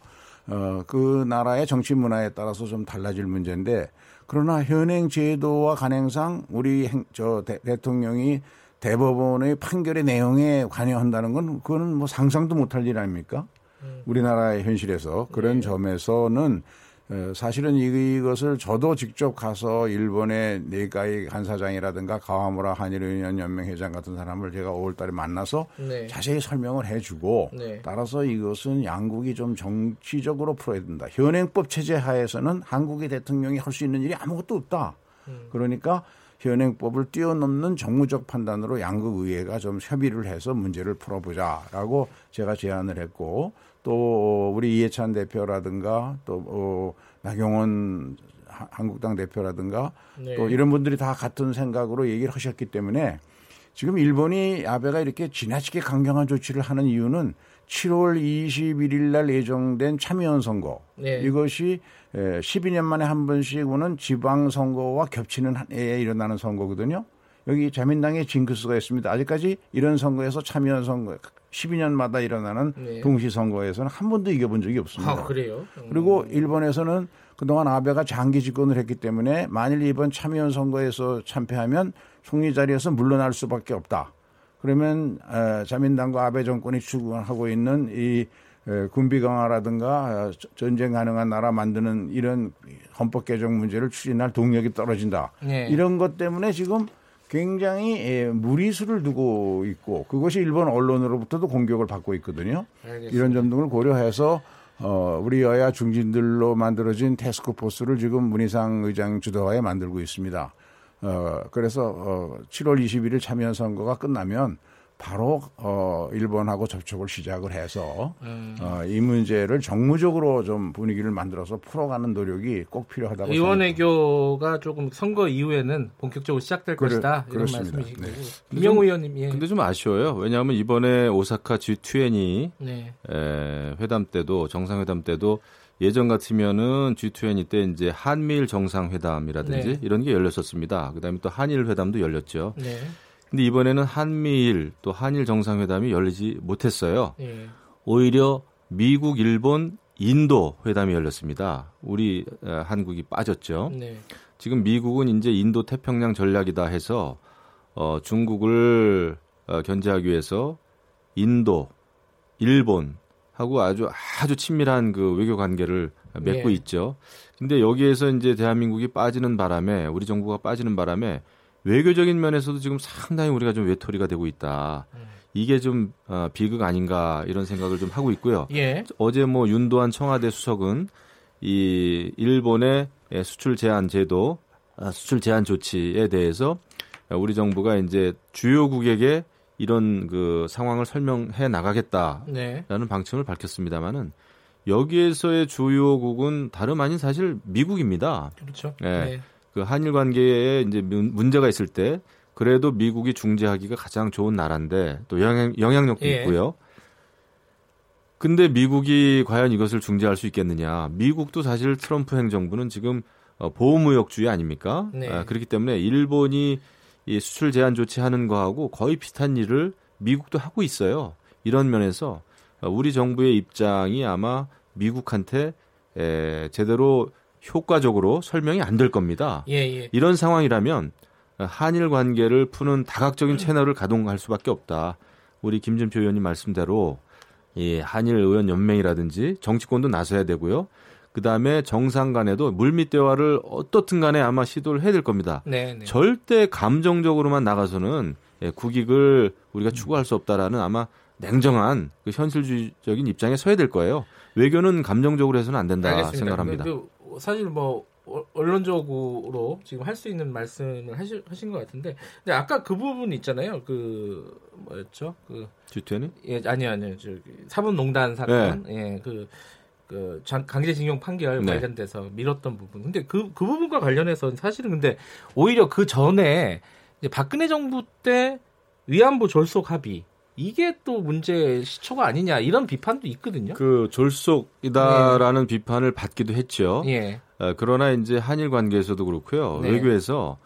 어그 0.48 1.24
나라의 1.28 1.66
정치 1.66 1.94
문화에 1.94 2.30
따라서 2.30 2.66
좀 2.66 2.84
달라질 2.84 3.26
문제인데 3.26 3.88
그러나 4.26 4.62
현행 4.62 5.08
제도와 5.08 5.74
관행상 5.74 6.42
우리 6.50 6.86
행, 6.86 7.04
저 7.12 7.42
대, 7.46 7.58
대통령이 7.60 8.42
대법원의 8.80 9.56
판결의 9.56 10.04
내용에 10.04 10.66
관여한다는 10.70 11.32
건 11.32 11.60
그거는 11.62 11.94
뭐 11.94 12.06
상상도 12.06 12.54
못할 12.54 12.86
일 12.86 12.98
아닙니까? 12.98 13.46
우리나라의 14.06 14.62
현실에서 14.62 15.28
그런 15.32 15.60
점에서는 15.60 16.62
어, 17.12 17.32
사실은 17.34 17.74
이것을 17.74 18.56
저도 18.56 18.94
직접 18.94 19.34
가서 19.34 19.88
일본의 19.88 20.62
내가의 20.66 21.26
간사장이라든가 21.26 22.20
가와무라 22.20 22.72
한일의원 22.74 23.36
연맹 23.36 23.66
회장 23.66 23.90
같은 23.90 24.14
사람을 24.14 24.52
제가 24.52 24.70
5월달에 24.70 25.10
만나서 25.10 25.66
네. 25.76 26.06
자세히 26.06 26.40
설명을 26.40 26.86
해주고 26.86 27.50
네. 27.54 27.80
따라서 27.82 28.24
이것은 28.24 28.84
양국이 28.84 29.34
좀 29.34 29.56
정치적으로 29.56 30.54
풀어야 30.54 30.82
된다. 30.82 31.06
현행법 31.10 31.68
체제 31.68 31.96
하에서는 31.96 32.62
한국의 32.64 33.08
대통령이 33.08 33.58
할 33.58 33.72
수 33.72 33.84
있는 33.84 34.02
일이 34.02 34.14
아무것도 34.14 34.54
없다. 34.54 34.94
그러니까 35.50 36.04
현행법을 36.40 37.06
뛰어넘는 37.12 37.76
정무적 37.76 38.26
판단으로 38.26 38.80
양국 38.80 39.18
의회가 39.18 39.58
좀 39.58 39.78
협의를 39.80 40.26
해서 40.26 40.54
문제를 40.54 40.94
풀어보자라고 40.94 42.08
제가 42.30 42.56
제안을 42.56 42.98
했고 42.98 43.52
또 43.82 44.52
우리 44.54 44.78
이해찬 44.78 45.12
대표라든가 45.12 46.16
또 46.24 46.42
어, 46.46 46.94
나경원 47.22 48.16
하- 48.46 48.68
한국당 48.70 49.16
대표라든가 49.16 49.92
네. 50.18 50.34
또 50.36 50.48
이런 50.48 50.70
분들이 50.70 50.96
다 50.96 51.12
같은 51.12 51.52
생각으로 51.52 52.08
얘기를 52.08 52.34
하셨기 52.34 52.66
때문에 52.66 53.18
지금 53.74 53.98
일본이 53.98 54.66
아베가 54.66 55.00
이렇게 55.00 55.28
지나치게 55.28 55.80
강경한 55.80 56.26
조치를 56.26 56.62
하는 56.62 56.86
이유는 56.86 57.34
7월 57.70 58.20
21일 58.20 59.00
날 59.12 59.30
예정된 59.30 59.98
참여연 59.98 60.40
선거 60.40 60.80
네. 60.96 61.20
이것이 61.20 61.80
12년 62.12 62.82
만에 62.82 63.04
한 63.04 63.26
번씩 63.26 63.68
오는 63.68 63.96
지방 63.96 64.50
선거와 64.50 65.06
겹치는 65.06 65.54
한 65.54 65.66
해에 65.72 66.00
일어나는 66.00 66.36
선거거든요. 66.36 67.04
여기 67.46 67.70
자민당의 67.70 68.26
징크스가 68.26 68.76
있습니다. 68.76 69.10
아직까지 69.10 69.56
이런 69.72 69.96
선거에서 69.96 70.42
참여연 70.42 70.84
선거 70.84 71.16
12년마다 71.52 72.22
일어나는 72.22 72.74
네. 72.76 73.00
동시 73.00 73.30
선거에서는 73.30 73.88
한 73.88 74.10
번도 74.10 74.32
이겨본 74.32 74.62
적이 74.62 74.78
없습니다. 74.80 75.12
아, 75.12 75.24
그래요? 75.24 75.66
음. 75.78 75.86
그리고 75.90 76.24
일본에서는 76.28 77.08
그동안 77.36 77.68
아베가 77.68 78.04
장기 78.04 78.42
집권을 78.42 78.76
했기 78.76 78.96
때문에 78.96 79.46
만일 79.48 79.82
이번 79.82 80.10
참여연 80.10 80.50
선거에서 80.50 81.22
참패하면 81.24 81.92
총리 82.22 82.52
자리에서 82.52 82.90
물러날 82.90 83.32
수밖에 83.32 83.74
없다. 83.74 84.12
그러면 84.62 85.18
어, 85.26 85.64
자민당과 85.64 86.26
아베 86.26 86.44
정권이 86.44 86.80
추구하고 86.80 87.48
있는 87.48 87.88
이 87.92 88.26
에, 88.68 88.86
군비 88.88 89.20
강화라든가 89.20 90.28
어, 90.28 90.30
전쟁 90.54 90.92
가능한 90.92 91.28
나라 91.28 91.50
만드는 91.50 92.10
이런 92.12 92.52
헌법 92.98 93.24
개정 93.24 93.58
문제를 93.58 93.90
추진할 93.90 94.32
동력이 94.32 94.74
떨어진다. 94.74 95.32
네. 95.42 95.68
이런 95.70 95.96
것 95.96 96.16
때문에 96.18 96.52
지금 96.52 96.86
굉장히 97.28 97.98
에, 98.00 98.26
무리수를 98.28 99.02
두고 99.02 99.64
있고 99.66 100.04
그것이 100.08 100.40
일본 100.40 100.68
언론으로부터도 100.68 101.48
공격을 101.48 101.86
받고 101.86 102.14
있거든요. 102.16 102.66
알겠습니다. 102.84 103.16
이런 103.16 103.32
점 103.32 103.48
등을 103.48 103.68
고려해서 103.68 104.42
어, 104.82 105.20
우리 105.22 105.42
여야 105.42 105.70
중진들로 105.70 106.54
만들어진 106.54 107.16
테스크 107.16 107.52
포스를 107.52 107.98
지금 107.98 108.24
문희상 108.24 108.84
의장 108.84 109.20
주도하에 109.20 109.60
만들고 109.60 110.00
있습니다. 110.00 110.52
어, 111.02 111.42
그래서 111.50 111.94
어, 111.96 112.38
7월 112.50 112.82
21일 112.84 113.20
참여연 113.20 113.54
선거가 113.54 113.96
끝나면 113.96 114.58
바로 115.00 115.40
어 115.56 116.10
일본하고 116.12 116.66
접촉을 116.66 117.08
시작을 117.08 117.52
해서 117.52 118.14
음. 118.20 118.54
어, 118.60 118.84
이 118.84 119.00
문제를 119.00 119.60
정무적으로 119.60 120.44
좀 120.44 120.74
분위기를 120.74 121.10
만들어서 121.10 121.56
풀어가는 121.56 122.12
노력이 122.12 122.64
꼭 122.68 122.86
필요하다고 122.88 123.32
의원 123.32 123.60
생각합니다. 123.60 123.64
외교가 123.64 124.60
조금 124.60 124.90
선거 124.92 125.26
이후에는 125.26 125.92
본격적으로 125.96 126.40
시작될 126.40 126.76
그래, 126.76 126.90
것이다 126.90 127.24
이런 127.30 127.46
그렇습니다. 127.46 127.78
말씀이신 127.78 128.02
네. 128.02 128.10
김영우 128.50 128.84
의원님 128.84 129.16
예. 129.16 129.28
근데 129.30 129.46
좀 129.46 129.60
아쉬워요. 129.60 130.12
왜냐하면 130.16 130.54
이번에 130.54 131.08
오사카 131.08 131.56
G20 131.56 132.50
네. 132.58 132.92
에, 133.10 133.76
회담 133.80 134.04
때도 134.04 134.48
정상회담 134.48 135.02
때도 135.02 135.40
예전 135.80 136.08
같으면은 136.08 136.94
G20 136.94 137.48
때 137.48 137.60
이제 137.62 137.88
한미일 137.88 138.46
정상회담이라든지 138.46 139.68
네. 139.68 139.78
이런 139.82 140.02
게 140.02 140.12
열렸었습니다. 140.12 140.92
그다음에 140.92 141.18
또 141.22 141.28
한일 141.28 141.66
회담도 141.66 142.00
열렸죠. 142.00 142.54
네. 142.58 142.78
근데 143.30 143.44
이번에는 143.44 143.84
한미일 143.84 144.72
또 144.82 144.92
한일 144.92 145.24
정상회담이 145.24 145.92
열리지 145.92 146.38
못했어요. 146.42 147.14
예. 147.20 147.48
오히려 147.84 148.42
미국, 148.68 149.20
일본, 149.20 149.78
인도 149.98 150.56
회담이 150.66 150.92
열렸습니다. 150.92 151.72
우리 151.80 152.24
에, 152.44 152.50
한국이 152.50 153.04
빠졌죠. 153.04 153.70
네. 153.72 153.96
지금 154.38 154.62
미국은 154.62 155.08
이제 155.08 155.30
인도 155.30 155.64
태평양 155.64 156.14
전략이다 156.14 156.66
해서 156.66 157.18
어, 157.74 158.00
중국을 158.02 159.16
어, 159.46 159.62
견제하기 159.62 160.08
위해서 160.08 160.58
인도, 161.14 161.68
일본 162.38 162.96
하고 163.40 163.62
아주 163.62 163.88
아주 164.20 164.36
친밀한 164.36 164.92
그 164.92 165.14
외교 165.14 165.36
관계를 165.36 165.90
맺고 166.20 166.50
예. 166.50 166.54
있죠. 166.54 166.96
근데 167.38 167.60
여기에서 167.60 168.10
이제 168.10 168.34
대한민국이 168.34 168.88
빠지는 168.88 169.38
바람에 169.38 169.86
우리 169.86 170.04
정부가 170.04 170.36
빠지는 170.36 170.76
바람에 170.76 171.22
외교적인 171.64 172.20
면에서도 172.20 172.58
지금 172.58 172.78
상당히 172.78 173.30
우리가 173.30 173.54
좀 173.54 173.66
외톨이가 173.66 174.06
되고 174.06 174.26
있다. 174.26 174.86
이게 175.32 175.58
좀 175.58 175.92
어, 176.06 176.28
비극 176.32 176.62
아닌가 176.62 177.24
이런 177.26 177.46
생각을 177.46 177.78
좀 177.78 177.88
하고 177.90 178.10
있고요. 178.12 178.46
예. 178.52 178.84
어제 178.98 179.24
뭐 179.24 179.48
윤도한 179.48 179.90
청와대 179.90 180.28
수석은 180.28 180.88
이 181.40 182.12
일본의 182.18 182.88
수출 183.24 183.56
제한 183.56 183.88
제도, 183.88 184.38
아, 184.76 184.90
수출 184.90 185.20
제한 185.20 185.44
조치에 185.44 186.08
대해서 186.08 186.58
우리 187.08 187.34
정부가 187.34 187.76
이제 187.76 188.12
주요국에게 188.32 189.24
이런 189.60 190.06
그 190.06 190.46
상황을 190.48 190.86
설명해 190.86 191.48
나가겠다라는 191.48 192.24
네. 192.32 192.64
방침을 192.88 193.24
밝혔습니다만은 193.24 194.12
여기에서의 194.66 195.48
주요국은 195.48 196.48
다름 196.50 196.80
아닌 196.80 196.96
사실 196.96 197.38
미국입니다. 197.44 198.30
그렇죠. 198.38 198.74
네. 198.80 199.04
네. 199.04 199.20
그 199.52 199.60
한일 199.60 199.92
관계에 199.92 200.62
이제 200.62 200.80
문- 200.80 201.12
문제가 201.14 201.46
있을 201.46 201.66
때 201.66 202.00
그래도 202.32 202.72
미국이 202.72 203.12
중재하기가 203.12 203.76
가장 203.76 204.10
좋은 204.10 204.32
나라인데 204.34 205.00
또 205.08 205.20
영향, 205.20 205.52
영향력도 205.58 206.06
예. 206.06 206.20
있고요. 206.22 206.54
근데 208.16 208.48
미국이 208.48 209.24
과연 209.26 209.52
이것을 209.52 209.80
중재할 209.80 210.16
수 210.16 210.26
있겠느냐? 210.26 210.88
미국도 210.92 211.42
사실 211.42 211.76
트럼프 211.76 212.16
행정부는 212.16 212.70
지금 212.70 213.02
어, 213.36 213.50
보호무역주의 213.52 214.26
아닙니까? 214.28 214.88
네. 214.94 215.08
아, 215.08 215.24
그렇기 215.24 215.44
때문에 215.44 215.78
일본이 215.78 216.60
이 217.06 217.18
수출 217.20 217.52
제한 217.52 217.74
조치하는 217.74 218.28
거하고 218.28 218.68
거의 218.68 218.96
비슷한 218.96 219.36
일을 219.36 219.72
미국도 219.98 220.38
하고 220.38 220.62
있어요. 220.62 221.14
이런 221.44 221.70
면에서 221.70 222.22
어, 222.60 222.68
우리 222.68 222.92
정부의 222.92 223.36
입장이 223.36 224.04
아마 224.04 224.46
미국한테 224.74 225.54
에, 225.96 226.48
제대로 226.50 227.10
효과적으로 227.54 228.20
설명이 228.20 228.60
안 228.62 228.76
될 228.76 228.90
겁니다. 228.90 229.44
예, 229.48 229.54
예. 229.54 229.88
이런 229.92 230.14
상황이라면 230.14 230.92
한일 231.38 231.88
관계를 231.88 232.46
푸는 232.46 232.84
다각적인 232.84 233.38
채널을 233.38 233.72
가동할 233.72 234.18
수밖에 234.18 234.50
없다. 234.50 234.98
우리 235.40 235.58
김준표 235.58 236.00
의원님 236.00 236.22
말씀대로 236.22 236.98
이 237.54 237.78
한일 237.78 238.16
의원 238.16 238.48
연맹이라든지 238.50 239.36
정치권도 239.40 239.88
나서야 239.88 240.24
되고요. 240.24 240.66
그 241.12 241.22
다음에 241.22 241.62
정상 241.62 242.12
간에도 242.12 242.52
물밑 242.52 242.90
대화를 242.90 243.40
어떻든 243.44 244.00
간에 244.00 244.20
아마 244.20 244.44
시도를 244.44 244.82
해야 244.82 244.92
될 244.92 245.02
겁니다. 245.02 245.42
네, 245.44 245.74
네. 245.74 245.84
절대 245.84 246.46
감정적으로만 246.46 247.42
나가서는 247.44 248.14
예, 248.42 248.50
국익을 248.50 249.34
우리가 249.52 249.70
추구할 249.72 250.04
수 250.04 250.14
없다라는 250.14 250.58
아마 250.60 250.86
냉정한 251.18 251.90
그 252.04 252.10
현실주의적인 252.10 253.06
입장에 253.06 253.36
서야 253.36 253.56
될 253.56 253.68
거예요. 253.70 254.04
외교는 254.36 254.82
감정적으로 254.82 255.38
해서는 255.38 255.58
안 255.58 255.66
된다 255.66 255.88
알겠습니다. 255.90 256.18
생각합니다. 256.18 256.64
그, 256.64 256.88
그 257.12 257.18
사실 257.20 257.44
뭐 257.46 257.84
어- 258.06 258.24
언론적으로 258.32 259.60
지금 259.64 259.84
할 259.86 259.94
수 259.94 260.08
있는 260.08 260.32
말씀을 260.32 260.98
하시, 260.98 261.22
하신 261.28 261.50
것 261.52 261.58
같은데, 261.58 261.96
근데 262.24 262.32
아까 262.34 262.62
그 262.62 262.76
부분 262.76 263.12
있잖아요. 263.12 263.62
그 263.64 264.40
뭐였죠? 264.52 265.14
그 265.28 265.46
주태는 265.66 266.10
예, 266.26 266.40
아니요, 266.46 266.70
아니요. 266.70 266.96
저기 266.96 267.20
사법농단 267.48 268.16
사건, 268.16 268.64
예, 268.68 268.98
그, 269.02 269.28
그 269.90 270.22
장- 270.24 270.46
강제징용 270.46 271.00
판결 271.00 271.44
네. 271.44 271.52
관련돼서 271.54 272.06
미뤘던 272.12 272.56
부분. 272.56 272.84
근데 272.84 273.02
그, 273.02 273.32
그 273.34 273.44
부분과 273.44 273.80
관련해서 273.80 274.30
사실은 274.36 274.70
근데 274.70 274.96
오히려 275.34 275.68
그 275.68 275.84
전에 275.84 276.60
이제 277.00 277.08
박근혜 277.08 277.48
정부 277.48 277.82
때 278.04 278.38
위안부 278.86 279.26
졸속 279.26 279.72
합의 279.72 280.04
이게 280.36 280.76
또 280.84 281.00
문제 281.00 281.64
시초가 281.64 282.06
아니냐 282.06 282.38
이런 282.38 282.68
비판도 282.68 283.08
있거든요. 283.08 283.54
그 283.54 283.88
졸속이다라는 283.90 285.48
비판을 285.48 285.90
받기도 285.90 286.34
했죠. 286.34 286.84
예, 286.86 287.20
어, 287.40 287.54
그러나 287.56 287.90
이제 287.90 288.16
한일 288.16 288.48
관계에서도 288.50 289.04
그렇고요. 289.04 289.58
네. 289.60 289.70
외교에서 289.70 290.38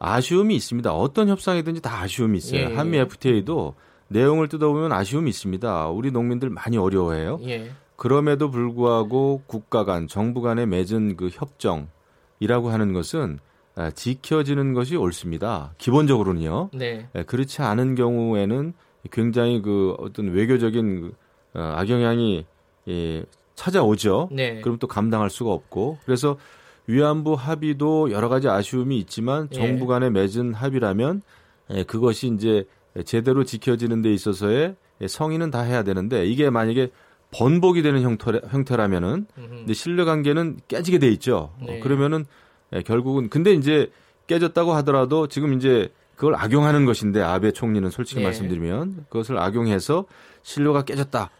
아쉬움이 0.00 0.56
있습니다. 0.56 0.92
어떤 0.92 1.28
협상이든지 1.28 1.82
다 1.82 2.00
아쉬움이 2.02 2.38
있어요. 2.38 2.60
예, 2.62 2.70
예. 2.70 2.74
한미 2.74 2.98
FTA도 2.98 3.74
내용을 4.08 4.48
뜯어보면 4.48 4.90
아쉬움이 4.92 5.30
있습니다. 5.30 5.88
우리 5.90 6.10
농민들 6.10 6.50
많이 6.50 6.76
어려워해요. 6.76 7.38
예, 7.46 7.70
그럼에도 7.98 8.48
불구하고 8.48 9.42
국가 9.48 9.84
간, 9.84 10.06
정부 10.06 10.40
간에 10.40 10.66
맺은 10.66 11.16
그 11.16 11.30
협정이라고 11.32 12.70
하는 12.70 12.92
것은 12.92 13.40
아, 13.74 13.90
지켜지는 13.90 14.72
것이 14.72 14.94
옳습니다. 14.94 15.74
기본적으로는요. 15.78 16.70
네, 16.74 17.08
예, 17.16 17.22
그렇지 17.24 17.60
않은 17.62 17.96
경우에는 17.96 18.72
굉장히 19.10 19.60
그 19.60 19.96
어떤 19.98 20.30
외교적인 20.30 21.00
그, 21.00 21.14
어, 21.58 21.74
악영향이 21.76 22.46
예, 22.86 23.24
찾아오죠. 23.56 24.28
네. 24.30 24.60
그럼 24.60 24.78
또 24.78 24.86
감당할 24.86 25.28
수가 25.28 25.50
없고 25.50 25.98
그래서 26.04 26.38
위안부 26.86 27.34
합의도 27.34 28.12
여러 28.12 28.28
가지 28.28 28.48
아쉬움이 28.48 28.96
있지만 29.00 29.48
예. 29.52 29.56
정부 29.56 29.88
간에 29.88 30.08
맺은 30.08 30.54
합의라면 30.54 31.22
예, 31.70 31.82
그것이 31.82 32.28
이제 32.32 32.64
제대로 33.04 33.42
지켜지는 33.42 34.02
데 34.02 34.12
있어서의 34.12 34.76
성의는 35.04 35.50
다 35.50 35.62
해야 35.62 35.82
되는데 35.82 36.26
이게 36.26 36.48
만약에 36.48 36.90
번복이 37.30 37.82
되는 37.82 38.02
형태, 38.02 38.40
형태라면은. 38.48 39.26
근데 39.34 39.72
신뢰 39.74 40.04
관계는 40.04 40.60
깨지게 40.68 40.98
돼 40.98 41.08
있죠. 41.08 41.52
어, 41.60 41.66
네. 41.66 41.80
그러면은 41.80 42.24
예, 42.72 42.82
결국은 42.82 43.28
근데 43.28 43.52
이제 43.52 43.90
깨졌다고 44.26 44.72
하더라도 44.74 45.26
지금 45.26 45.54
이제 45.54 45.90
그걸 46.16 46.34
악용하는 46.34 46.84
것인데 46.84 47.22
아베 47.22 47.52
총리는 47.52 47.88
솔직히 47.90 48.20
예. 48.20 48.24
말씀드리면 48.24 49.06
그것을 49.08 49.38
악용해서 49.38 50.06
신뢰가 50.42 50.82
깨졌다. 50.82 51.30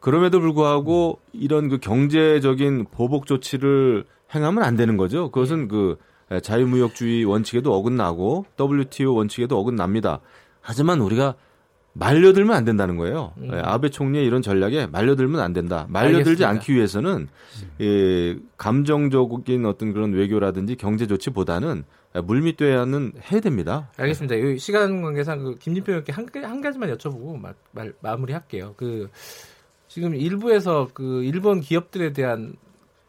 그럼에도 0.00 0.40
불구하고 0.40 1.20
이런 1.32 1.68
그 1.68 1.78
경제적인 1.78 2.86
보복 2.90 3.26
조치를 3.26 4.04
행하면 4.34 4.62
안 4.62 4.76
되는 4.76 4.96
거죠. 4.96 5.30
그것은 5.30 5.68
그 5.68 5.96
자유무역주의 6.42 7.24
원칙에도 7.24 7.74
어긋나고 7.74 8.46
WTO 8.58 9.14
원칙에도 9.14 9.58
어긋납니다. 9.58 10.20
하지만 10.60 11.00
우리가 11.00 11.34
말려들면 11.92 12.54
안 12.56 12.64
된다는 12.64 12.96
거예요. 12.96 13.32
음. 13.38 13.50
예, 13.52 13.58
아베 13.58 13.88
총리의 13.90 14.24
이런 14.24 14.42
전략에 14.42 14.86
말려들면 14.86 15.40
안 15.40 15.52
된다. 15.52 15.86
말려들지 15.88 16.44
알겠습니다. 16.44 16.48
않기 16.48 16.74
위해서는 16.74 17.28
예, 17.80 18.36
감정적인 18.56 19.66
어떤 19.66 19.92
그런 19.92 20.12
외교라든지 20.12 20.76
경제 20.76 21.06
조치보다는 21.06 21.84
물밑 22.24 22.56
대화는 22.56 23.12
해야 23.30 23.40
됩니다. 23.40 23.90
알겠습니다. 23.96 24.34
이 24.36 24.58
시간 24.58 25.02
관계상 25.02 25.38
그 25.42 25.58
김진표 25.58 25.92
의원께 25.92 26.12
한, 26.12 26.26
가- 26.26 26.48
한 26.48 26.60
가지만 26.60 26.96
여쭤보고 26.96 27.38
마, 27.40 27.52
말, 27.72 27.92
마무리할게요. 28.00 28.74
그 28.76 29.08
지금 29.88 30.14
일부에서 30.14 30.88
그 30.94 31.22
일본 31.24 31.60
기업들에 31.60 32.12
대한 32.12 32.54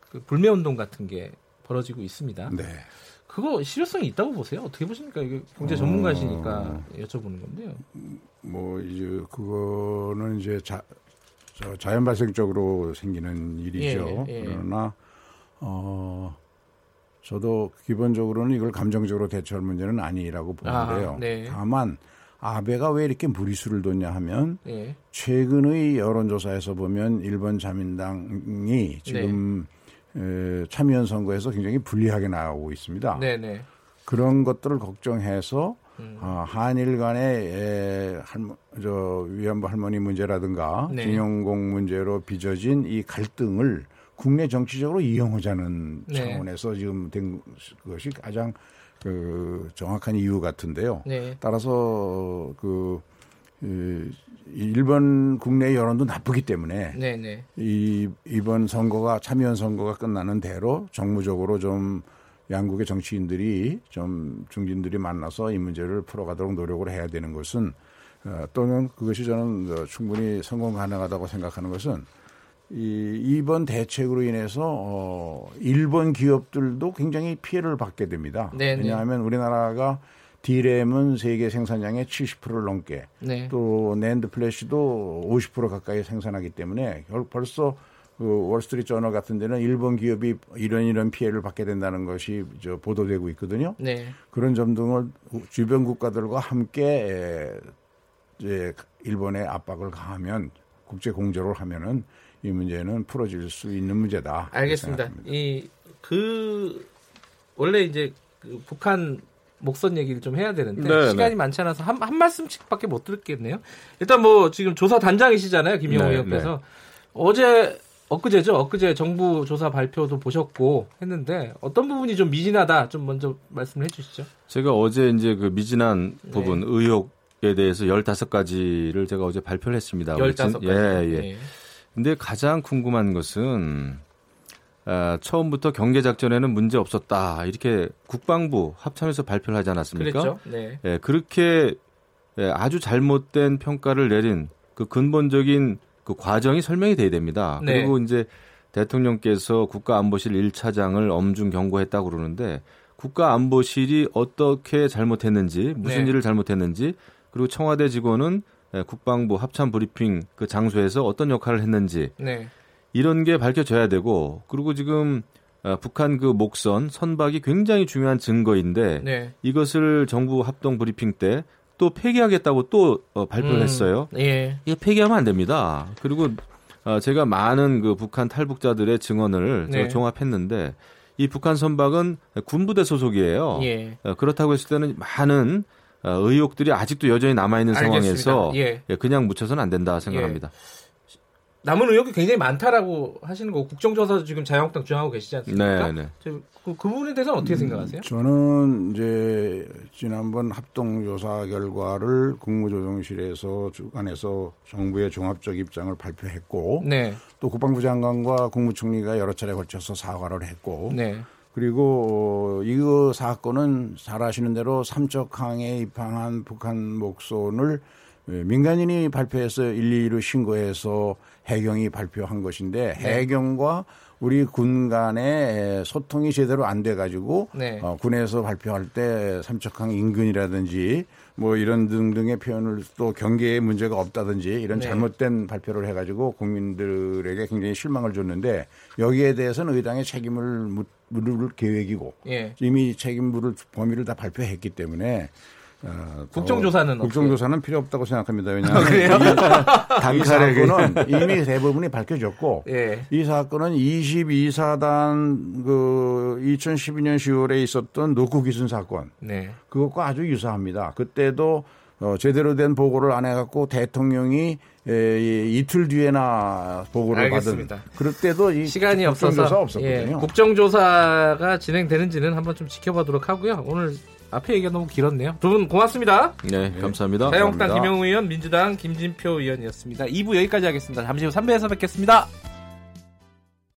그 0.10 0.20
불매 0.26 0.50
운동 0.50 0.76
같은 0.76 1.08
게 1.08 1.32
벌어지고 1.63 2.02
있습니다. 2.02 2.50
네. 2.54 2.63
그거 3.34 3.63
실효성이 3.63 4.08
있다고 4.08 4.34
보세요? 4.34 4.62
어떻게 4.63 4.86
보십니까? 4.86 5.22
이게 5.22 5.41
경제 5.58 5.74
전문가시니까 5.78 6.82
여쭤보는 6.98 7.41
건데요. 7.41 7.74
뭐 8.41 8.78
이제 8.82 9.06
그거는 9.32 10.38
이제 10.38 10.60
자, 10.60 10.82
저 11.54 11.74
자연 11.78 12.04
발생적으로 12.04 12.94
생기는 12.94 13.58
일이죠. 13.58 14.26
예, 14.28 14.41
예. 14.41 14.44
그러나 14.44 14.94
어 15.62 16.36
저도 17.24 17.72
기본적으로는 17.86 18.54
이걸 18.54 18.74
감정적으로 18.74 19.30
대처할 19.30 19.63
문제는 19.63 20.02
아니라고 20.02 20.54
보는데요. 20.54 21.12
아, 21.12 21.17
네. 21.17 21.46
다만 21.46 21.98
아베가 22.41 22.91
왜 22.91 23.06
이렇게 23.06 23.28
무리수를 23.28 23.82
뒀냐 23.82 24.13
하면 24.13 24.58
예. 24.67 24.94
최근의 25.12 25.98
여론조사에서 25.98 26.74
보면 26.74 27.22
일본 27.22 27.60
자민당이 27.60 29.00
지금 29.04 29.62
네. 29.62 29.81
에, 30.15 30.65
참의원 30.69 31.06
선거에서 31.06 31.52
굉장히 31.52 31.78
불리하게 31.80 32.28
나오고 32.28 32.71
있습니다. 32.71 33.19
네네. 33.19 33.62
그런 34.06 34.43
것들을 34.43 34.80
걱정해서 34.80 35.76
음. 36.00 36.17
아, 36.19 36.45
한일 36.47 36.97
간의 36.97 37.45
에, 37.47 38.19
할머, 38.24 38.56
저 38.82 39.26
위안부 39.30 39.67
할머니 39.67 40.00
문제라든가 40.00 40.89
네. 40.93 41.04
징용공 41.04 41.71
문제로 41.71 42.19
빚어진 42.21 42.86
이 42.86 43.04
갈등을 43.04 43.86
국내 44.15 44.47
정치적으로 44.47 45.02
이용하자는 45.02 46.04
네. 46.08 46.13
차원에서 46.13 46.76
지금 46.76 47.10
된 47.10 47.41
것이 47.84 48.10
가장 48.10 48.54
그 49.02 49.69
정확한 49.74 50.15
이유 50.15 50.39
같은데요. 50.39 51.02
네. 51.06 51.36
따라서 51.39 52.54
그 52.58 53.00
이, 53.00 53.11
일본 54.54 55.38
국내 55.38 55.76
여론도 55.76 56.06
나쁘기 56.06 56.41
때문에 56.41 56.93
네, 56.97 57.15
네. 57.15 57.43
이 57.56 58.10
이번 58.26 58.67
선거가 58.67 59.19
참여연 59.19 59.56
선거가 59.56 59.95
끝나는 59.95 60.41
대로 60.41 60.88
정무적으로 60.91 61.60
좀 61.60 62.02
양국의 62.50 62.86
정치인들이 62.86 63.80
좀 63.89 64.45
중진들이 64.50 64.97
만나서 64.97 65.52
이 65.52 65.58
문제를 65.58 66.02
풀어가도록 66.02 66.54
노력을 66.54 66.89
해야 66.89 67.08
되는 67.08 67.34
것은 67.34 67.74
어, 68.26 68.45
또는 68.54 68.89
그것이 68.95 69.26
저는 69.26 69.71
어, 69.71 69.86
충분히 69.86 70.43
성공 70.43 70.74
가능하다고 70.74 71.28
생각하는 71.28 71.71
것은 71.71 72.06
이 72.69 73.21
이번 73.26 73.65
대책으로 73.65 74.24
인해서 74.24 74.62
어, 74.63 75.50
일본 75.60 76.13
기업들도 76.13 76.93
굉장히 76.93 77.36
피해를 77.36 77.78
받게 77.78 78.08
됩니다. 78.08 78.52
네, 78.54 78.76
네. 78.76 78.82
왜냐하면 78.82 79.21
우리나라가 79.21 80.00
디램은 80.41 81.17
세계 81.17 81.49
생산량의 81.49 82.06
70%를 82.06 82.63
넘게 82.65 83.06
네. 83.19 83.47
또 83.49 83.95
낸드 83.97 84.30
플래시도 84.30 85.23
50% 85.30 85.69
가까이 85.69 86.04
생산하기 86.04 86.49
때문에 86.51 87.06
결- 87.10 87.25
벌써 87.30 87.77
그 88.17 88.47
월스트리트 88.49 88.88
저널 88.88 89.12
같은 89.12 89.39
데는 89.39 89.60
일본 89.62 89.95
기업이 89.95 90.36
이런 90.56 90.84
이런 90.84 91.10
피해를 91.12 91.41
받게 91.41 91.65
된다는 91.65 92.06
것이 92.06 92.43
저 92.62 92.77
보도되고 92.77 93.30
있거든요. 93.30 93.75
네. 93.80 94.08
그런 94.30 94.54
점 94.54 94.73
등을 94.75 95.08
주변 95.49 95.86
국가들과 95.86 96.39
함께 96.39 96.84
에, 96.86 97.60
이제 98.39 98.73
일본의 99.04 99.45
압박을 99.47 99.89
가하면 99.91 100.51
국제 100.86 101.10
공조를 101.12 101.54
하면은 101.54 102.04
이 102.43 102.51
문제는 102.51 103.06
풀어질 103.06 103.49
수 103.49 103.73
있는 103.75 103.97
문제다. 103.97 104.49
알겠습니다. 104.51 105.10
이 105.25 105.67
그 106.01 106.84
원래 107.56 107.82
이제 107.82 108.12
그 108.39 108.60
북한 108.65 109.19
목선 109.62 109.97
얘기를 109.97 110.21
좀 110.21 110.36
해야 110.36 110.54
되는데 110.54 110.82
네, 110.82 111.10
시간이 111.10 111.30
네. 111.32 111.36
많지 111.36 111.62
않아서 111.62 111.84
한, 111.84 112.02
한 112.02 112.17
말씀씩밖에 112.17 112.88
못 112.88 113.04
듣겠네요. 113.04 113.58
일단 114.00 114.21
뭐 114.21 114.52
지금 114.52 114.76
조사 114.76 115.00
단장이시잖아요, 115.00 115.80
김영호 115.80 116.04
네, 116.06 116.12
의원께서 116.12 116.62
어제 117.13 117.80
엊그제죠, 118.10 118.56
엊그제 118.56 118.93
정부 118.93 119.45
조사 119.45 119.69
발표도 119.69 120.19
보셨고 120.19 120.88
했는데 121.02 121.54
어떤 121.62 121.88
부분이 121.88 122.17
좀 122.17 122.30
미진하다 122.30 122.89
좀 122.89 123.06
먼저 123.06 123.38
말씀을 123.50 123.86
해주시죠. 123.86 124.26
제가 124.47 124.74
어제 124.74 125.10
이제 125.10 125.36
그 125.36 125.45
미진한 125.45 126.17
네. 126.21 126.32
부분 126.32 126.63
의혹에 126.65 127.56
대해서 127.56 127.86
15가지를 127.86 129.08
제가 129.08 129.24
어제 129.24 129.39
발표를 129.39 129.78
했습니다. 129.78 130.17
열다섯 130.17 130.62
가지. 130.62 130.67
예, 130.67 131.13
예. 131.13 131.21
네. 131.21 131.38
근데 131.93 132.15
가장 132.15 132.62
궁금한 132.62 133.13
것은 133.13 133.97
아, 134.86 135.17
처음부터 135.22 135.72
경계 135.72 136.02
작전에는 136.02 136.50
문제 136.50 136.78
없었다. 136.78 137.46
이렇게 137.46 137.88
국방부 138.08 138.74
합참에서 138.78 139.24
발표를 139.24 139.58
하지 139.58 139.70
않았습니까? 139.70 140.12
그랬죠. 140.12 140.39
네. 140.46 140.80
예, 140.84 140.98
그렇게 140.98 141.76
예, 142.38 142.50
아주 142.50 142.80
잘못된 142.80 143.60
평가를 143.60 144.10
내린 144.10 144.50
그 144.74 144.86
근본적인 144.86 145.78
그 146.04 146.15
과정이 146.15 146.62
설명이 146.62 146.96
돼야 146.96 147.10
됩니다. 147.10 147.62
네. 147.63 147.74
그리고 147.74 148.00
이제 148.00 148.26
대통령께서 148.72 149.65
국가안보실 149.65 150.32
1차장을 150.32 151.12
엄중 151.12 151.50
경고했다고 151.50 152.10
그러는데 152.10 152.62
국가안보실이 152.96 154.10
어떻게 154.13 154.88
잘못했는지 154.88 155.74
무슨 155.76 156.06
네. 156.06 156.10
일을 156.10 156.22
잘못했는지 156.22 156.94
그리고 157.32 157.48
청와대 157.48 157.89
직원은 157.89 158.44
예, 158.74 158.84
국방부 158.84 159.36
합참 159.36 159.70
브리핑 159.70 160.24
그 160.36 160.48
장소에서 160.48 161.04
어떤 161.04 161.30
역할을 161.30 161.62
했는지 161.62 162.10
네. 162.17 162.48
이런 162.93 163.23
게 163.23 163.38
밝혀져야 163.38 163.88
되고 163.88 164.43
그리고 164.47 164.73
지금 164.73 165.21
어, 165.63 165.77
북한 165.80 166.17
그 166.17 166.25
목선 166.25 166.89
선박이 166.89 167.41
굉장히 167.41 167.86
중요한 167.86 168.17
증거인데 168.17 169.01
네. 169.04 169.34
이것을 169.43 170.08
정부 170.08 170.41
합동 170.41 170.77
브리핑 170.77 171.13
때 171.13 171.43
또 171.82 171.89
폐기하겠다고 171.89 172.69
또 172.69 172.99
어, 173.15 173.25
발표를 173.25 173.58
음, 173.58 173.63
했어요. 173.63 174.08
예. 174.15 174.60
이게 174.65 174.77
폐기하면 174.80 175.17
안 175.17 175.23
됩니다. 175.23 175.88
그리고 176.04 176.27
어, 176.84 176.99
제가 176.99 177.25
많은 177.25 177.82
그 177.82 177.95
북한 177.95 178.30
탈북자들의 178.30 178.99
증언을 178.99 179.65
네. 179.65 179.71
제가 179.71 179.88
종합했는데 179.88 180.75
이 181.17 181.27
북한 181.27 181.56
선박은 181.56 182.17
군부대 182.45 182.84
소속이에요. 182.84 183.62
예. 183.63 183.97
어, 184.04 184.13
그렇다고 184.13 184.54
했을 184.54 184.69
때는 184.69 184.95
많은 184.99 185.63
어, 186.04 186.12
의혹들이 186.12 186.71
아직도 186.71 187.10
여전히 187.10 187.34
남아 187.34 187.62
있는. 187.62 187.73
상황에서 187.73 188.51
예. 188.54 188.84
예, 188.88 188.95
그냥 188.95 189.25
묻혀서는 189.25 189.62
안 189.62 189.71
된다 189.71 189.99
생각합니다. 189.99 190.51
남은 191.63 191.89
의혹이 191.89 192.12
굉장히 192.12 192.38
많다라고 192.38 193.19
하시는 193.21 193.52
거고 193.52 193.67
국정조사도 193.67 194.24
지금 194.24 194.43
자유한국당 194.43 194.84
주장하고 194.84 195.12
계시지 195.12 195.36
않습니까? 195.38 195.91
네, 195.91 196.02
네. 196.02 196.10
저 196.19 196.32
그, 196.63 196.76
그 196.76 196.89
부분에 196.89 197.13
대해서는 197.13 197.39
어떻게 197.39 197.56
생각하세요? 197.56 198.02
저는 198.02 198.91
이제 198.91 199.67
지난번 199.93 200.52
합동조사 200.52 201.45
결과를 201.45 202.38
국무조정실에서 202.38 203.71
주관해서 203.74 204.54
정부의 204.67 205.12
종합적 205.12 205.58
입장을 205.58 205.93
발표했고 205.95 206.84
네, 206.86 207.13
또 207.39 207.50
국방부 207.50 207.82
장관과 207.82 208.50
국무총리가 208.50 209.19
여러 209.19 209.34
차례 209.34 209.54
걸쳐서 209.54 209.93
사과를 209.93 210.43
했고 210.43 210.91
네, 210.95 211.21
그리고 211.54 212.62
어, 212.62 212.63
이거 212.63 213.13
사건은 213.13 213.95
잘 213.97 214.24
아시는 214.24 214.54
대로 214.54 214.84
삼척항에 214.84 215.78
입항한 215.80 216.43
북한 216.43 216.95
목선을 216.95 217.74
예, 217.74 217.78
민간인이 218.32 219.10
발표해서 219.10 219.63
112로 219.63 220.22
신고해서 220.22 221.15
해경이 221.48 221.89
발표한 221.89 222.41
것인데 222.41 222.94
네. 223.00 223.20
해경과 223.20 223.86
우리 224.20 224.46
군 224.46 224.88
간의 224.88 225.84
소통이 225.84 226.32
제대로 226.32 226.65
안 226.65 226.84
돼 226.84 226.94
가지고 226.96 227.50
네. 227.56 227.80
어, 227.82 227.98
군에서 228.00 228.44
발표할 228.44 228.88
때 228.89 229.41
삼척항 229.44 229.91
인근이라든지 229.91 231.06
뭐 231.36 231.58
이런 231.58 231.88
등등의 231.88 232.38
표현을 232.38 232.84
또 232.98 233.13
경계에 233.13 233.60
문제가 233.60 234.00
없다든지 234.00 234.50
이런 234.62 234.80
네. 234.80 234.88
잘못된 234.88 235.48
발표를 235.48 235.88
해가지고 235.88 236.34
국민들에게 236.34 237.48
굉장히 237.48 237.74
실망을 237.74 238.13
줬는데 238.13 238.67
여기에 239.00 239.34
대해서는 239.34 239.74
의당의 239.76 240.06
책임을 240.06 240.44
묻- 240.67 240.88
물을 241.10 241.50
계획이고 241.56 242.13
예. 242.28 242.54
이미 242.62 242.96
책임 242.96 243.26
물을 243.26 243.54
범위를 243.74 244.06
다 244.06 244.13
발표했기 244.13 244.70
때문에 244.70 245.30
어, 245.84 246.26
더 246.32 246.41
국정조사는 246.41 247.00
국정조사는 247.00 247.62
필요 247.62 247.80
없다고 247.80 248.06
생각합니다. 248.06 248.52
왜냐하면 248.52 248.84
그래요? 248.84 249.17
이, 250.15 250.24
사건은 250.26 250.96
이미 251.10 251.44
대부분이 251.44 251.89
밝혀졌고 251.89 252.65
예. 252.70 253.06
이 253.10 253.24
사건은 253.24 253.72
22사단 253.76 255.63
그 255.65 256.39
2012년 256.44 257.15
10월에 257.15 257.63
있었던 257.63 258.13
노크 258.13 258.44
기순 258.44 258.67
사건 258.67 259.12
네. 259.20 259.50
그것과 259.70 260.08
아주 260.08 260.28
유사합니다. 260.28 260.94
그때도 260.96 261.63
어, 262.00 262.15
제대로 262.17 262.56
된 262.56 262.74
보고를 262.74 263.12
안 263.12 263.26
해갖고 263.26 263.67
대통령이 263.67 264.58
에, 264.88 265.20
이- 265.20 265.60
이틀 265.60 265.88
뒤에나 265.88 266.86
보고를 266.91 267.24
알겠습니다. 267.26 267.76
받은 267.76 267.91
그럴 267.96 268.13
때도 268.13 268.52
이 268.52 268.65
시간이 268.65 269.06
없어서 269.06 269.44
없었거든요. 269.44 269.88
예, 269.88 270.06
국정조사가 270.20 271.60
진행되는지는 271.60 272.34
한번 272.34 272.56
좀 272.56 272.67
지켜보도록 272.67 273.30
하고요. 273.30 273.63
오늘 273.67 273.94
앞에 274.32 274.54
얘기가 274.54 274.72
너무 274.72 274.88
길었네요. 274.88 275.36
두 275.39 275.50
분 275.50 275.67
고맙습니다. 275.67 276.34
네, 276.44 276.72
감사합니다. 276.80 277.30
자유한국당 277.32 277.67
감사합니다. 277.67 277.74
김영우 277.76 278.06
의원, 278.06 278.28
민주당 278.28 278.76
김진표 278.78 279.39
의원이었습니다. 279.41 280.06
2부 280.06 280.36
여기까지 280.38 280.65
하겠습니다. 280.65 281.06
잠시 281.06 281.26
후 281.26 281.32
3부에서 281.32 281.70
뵙겠습니다. 281.70 282.28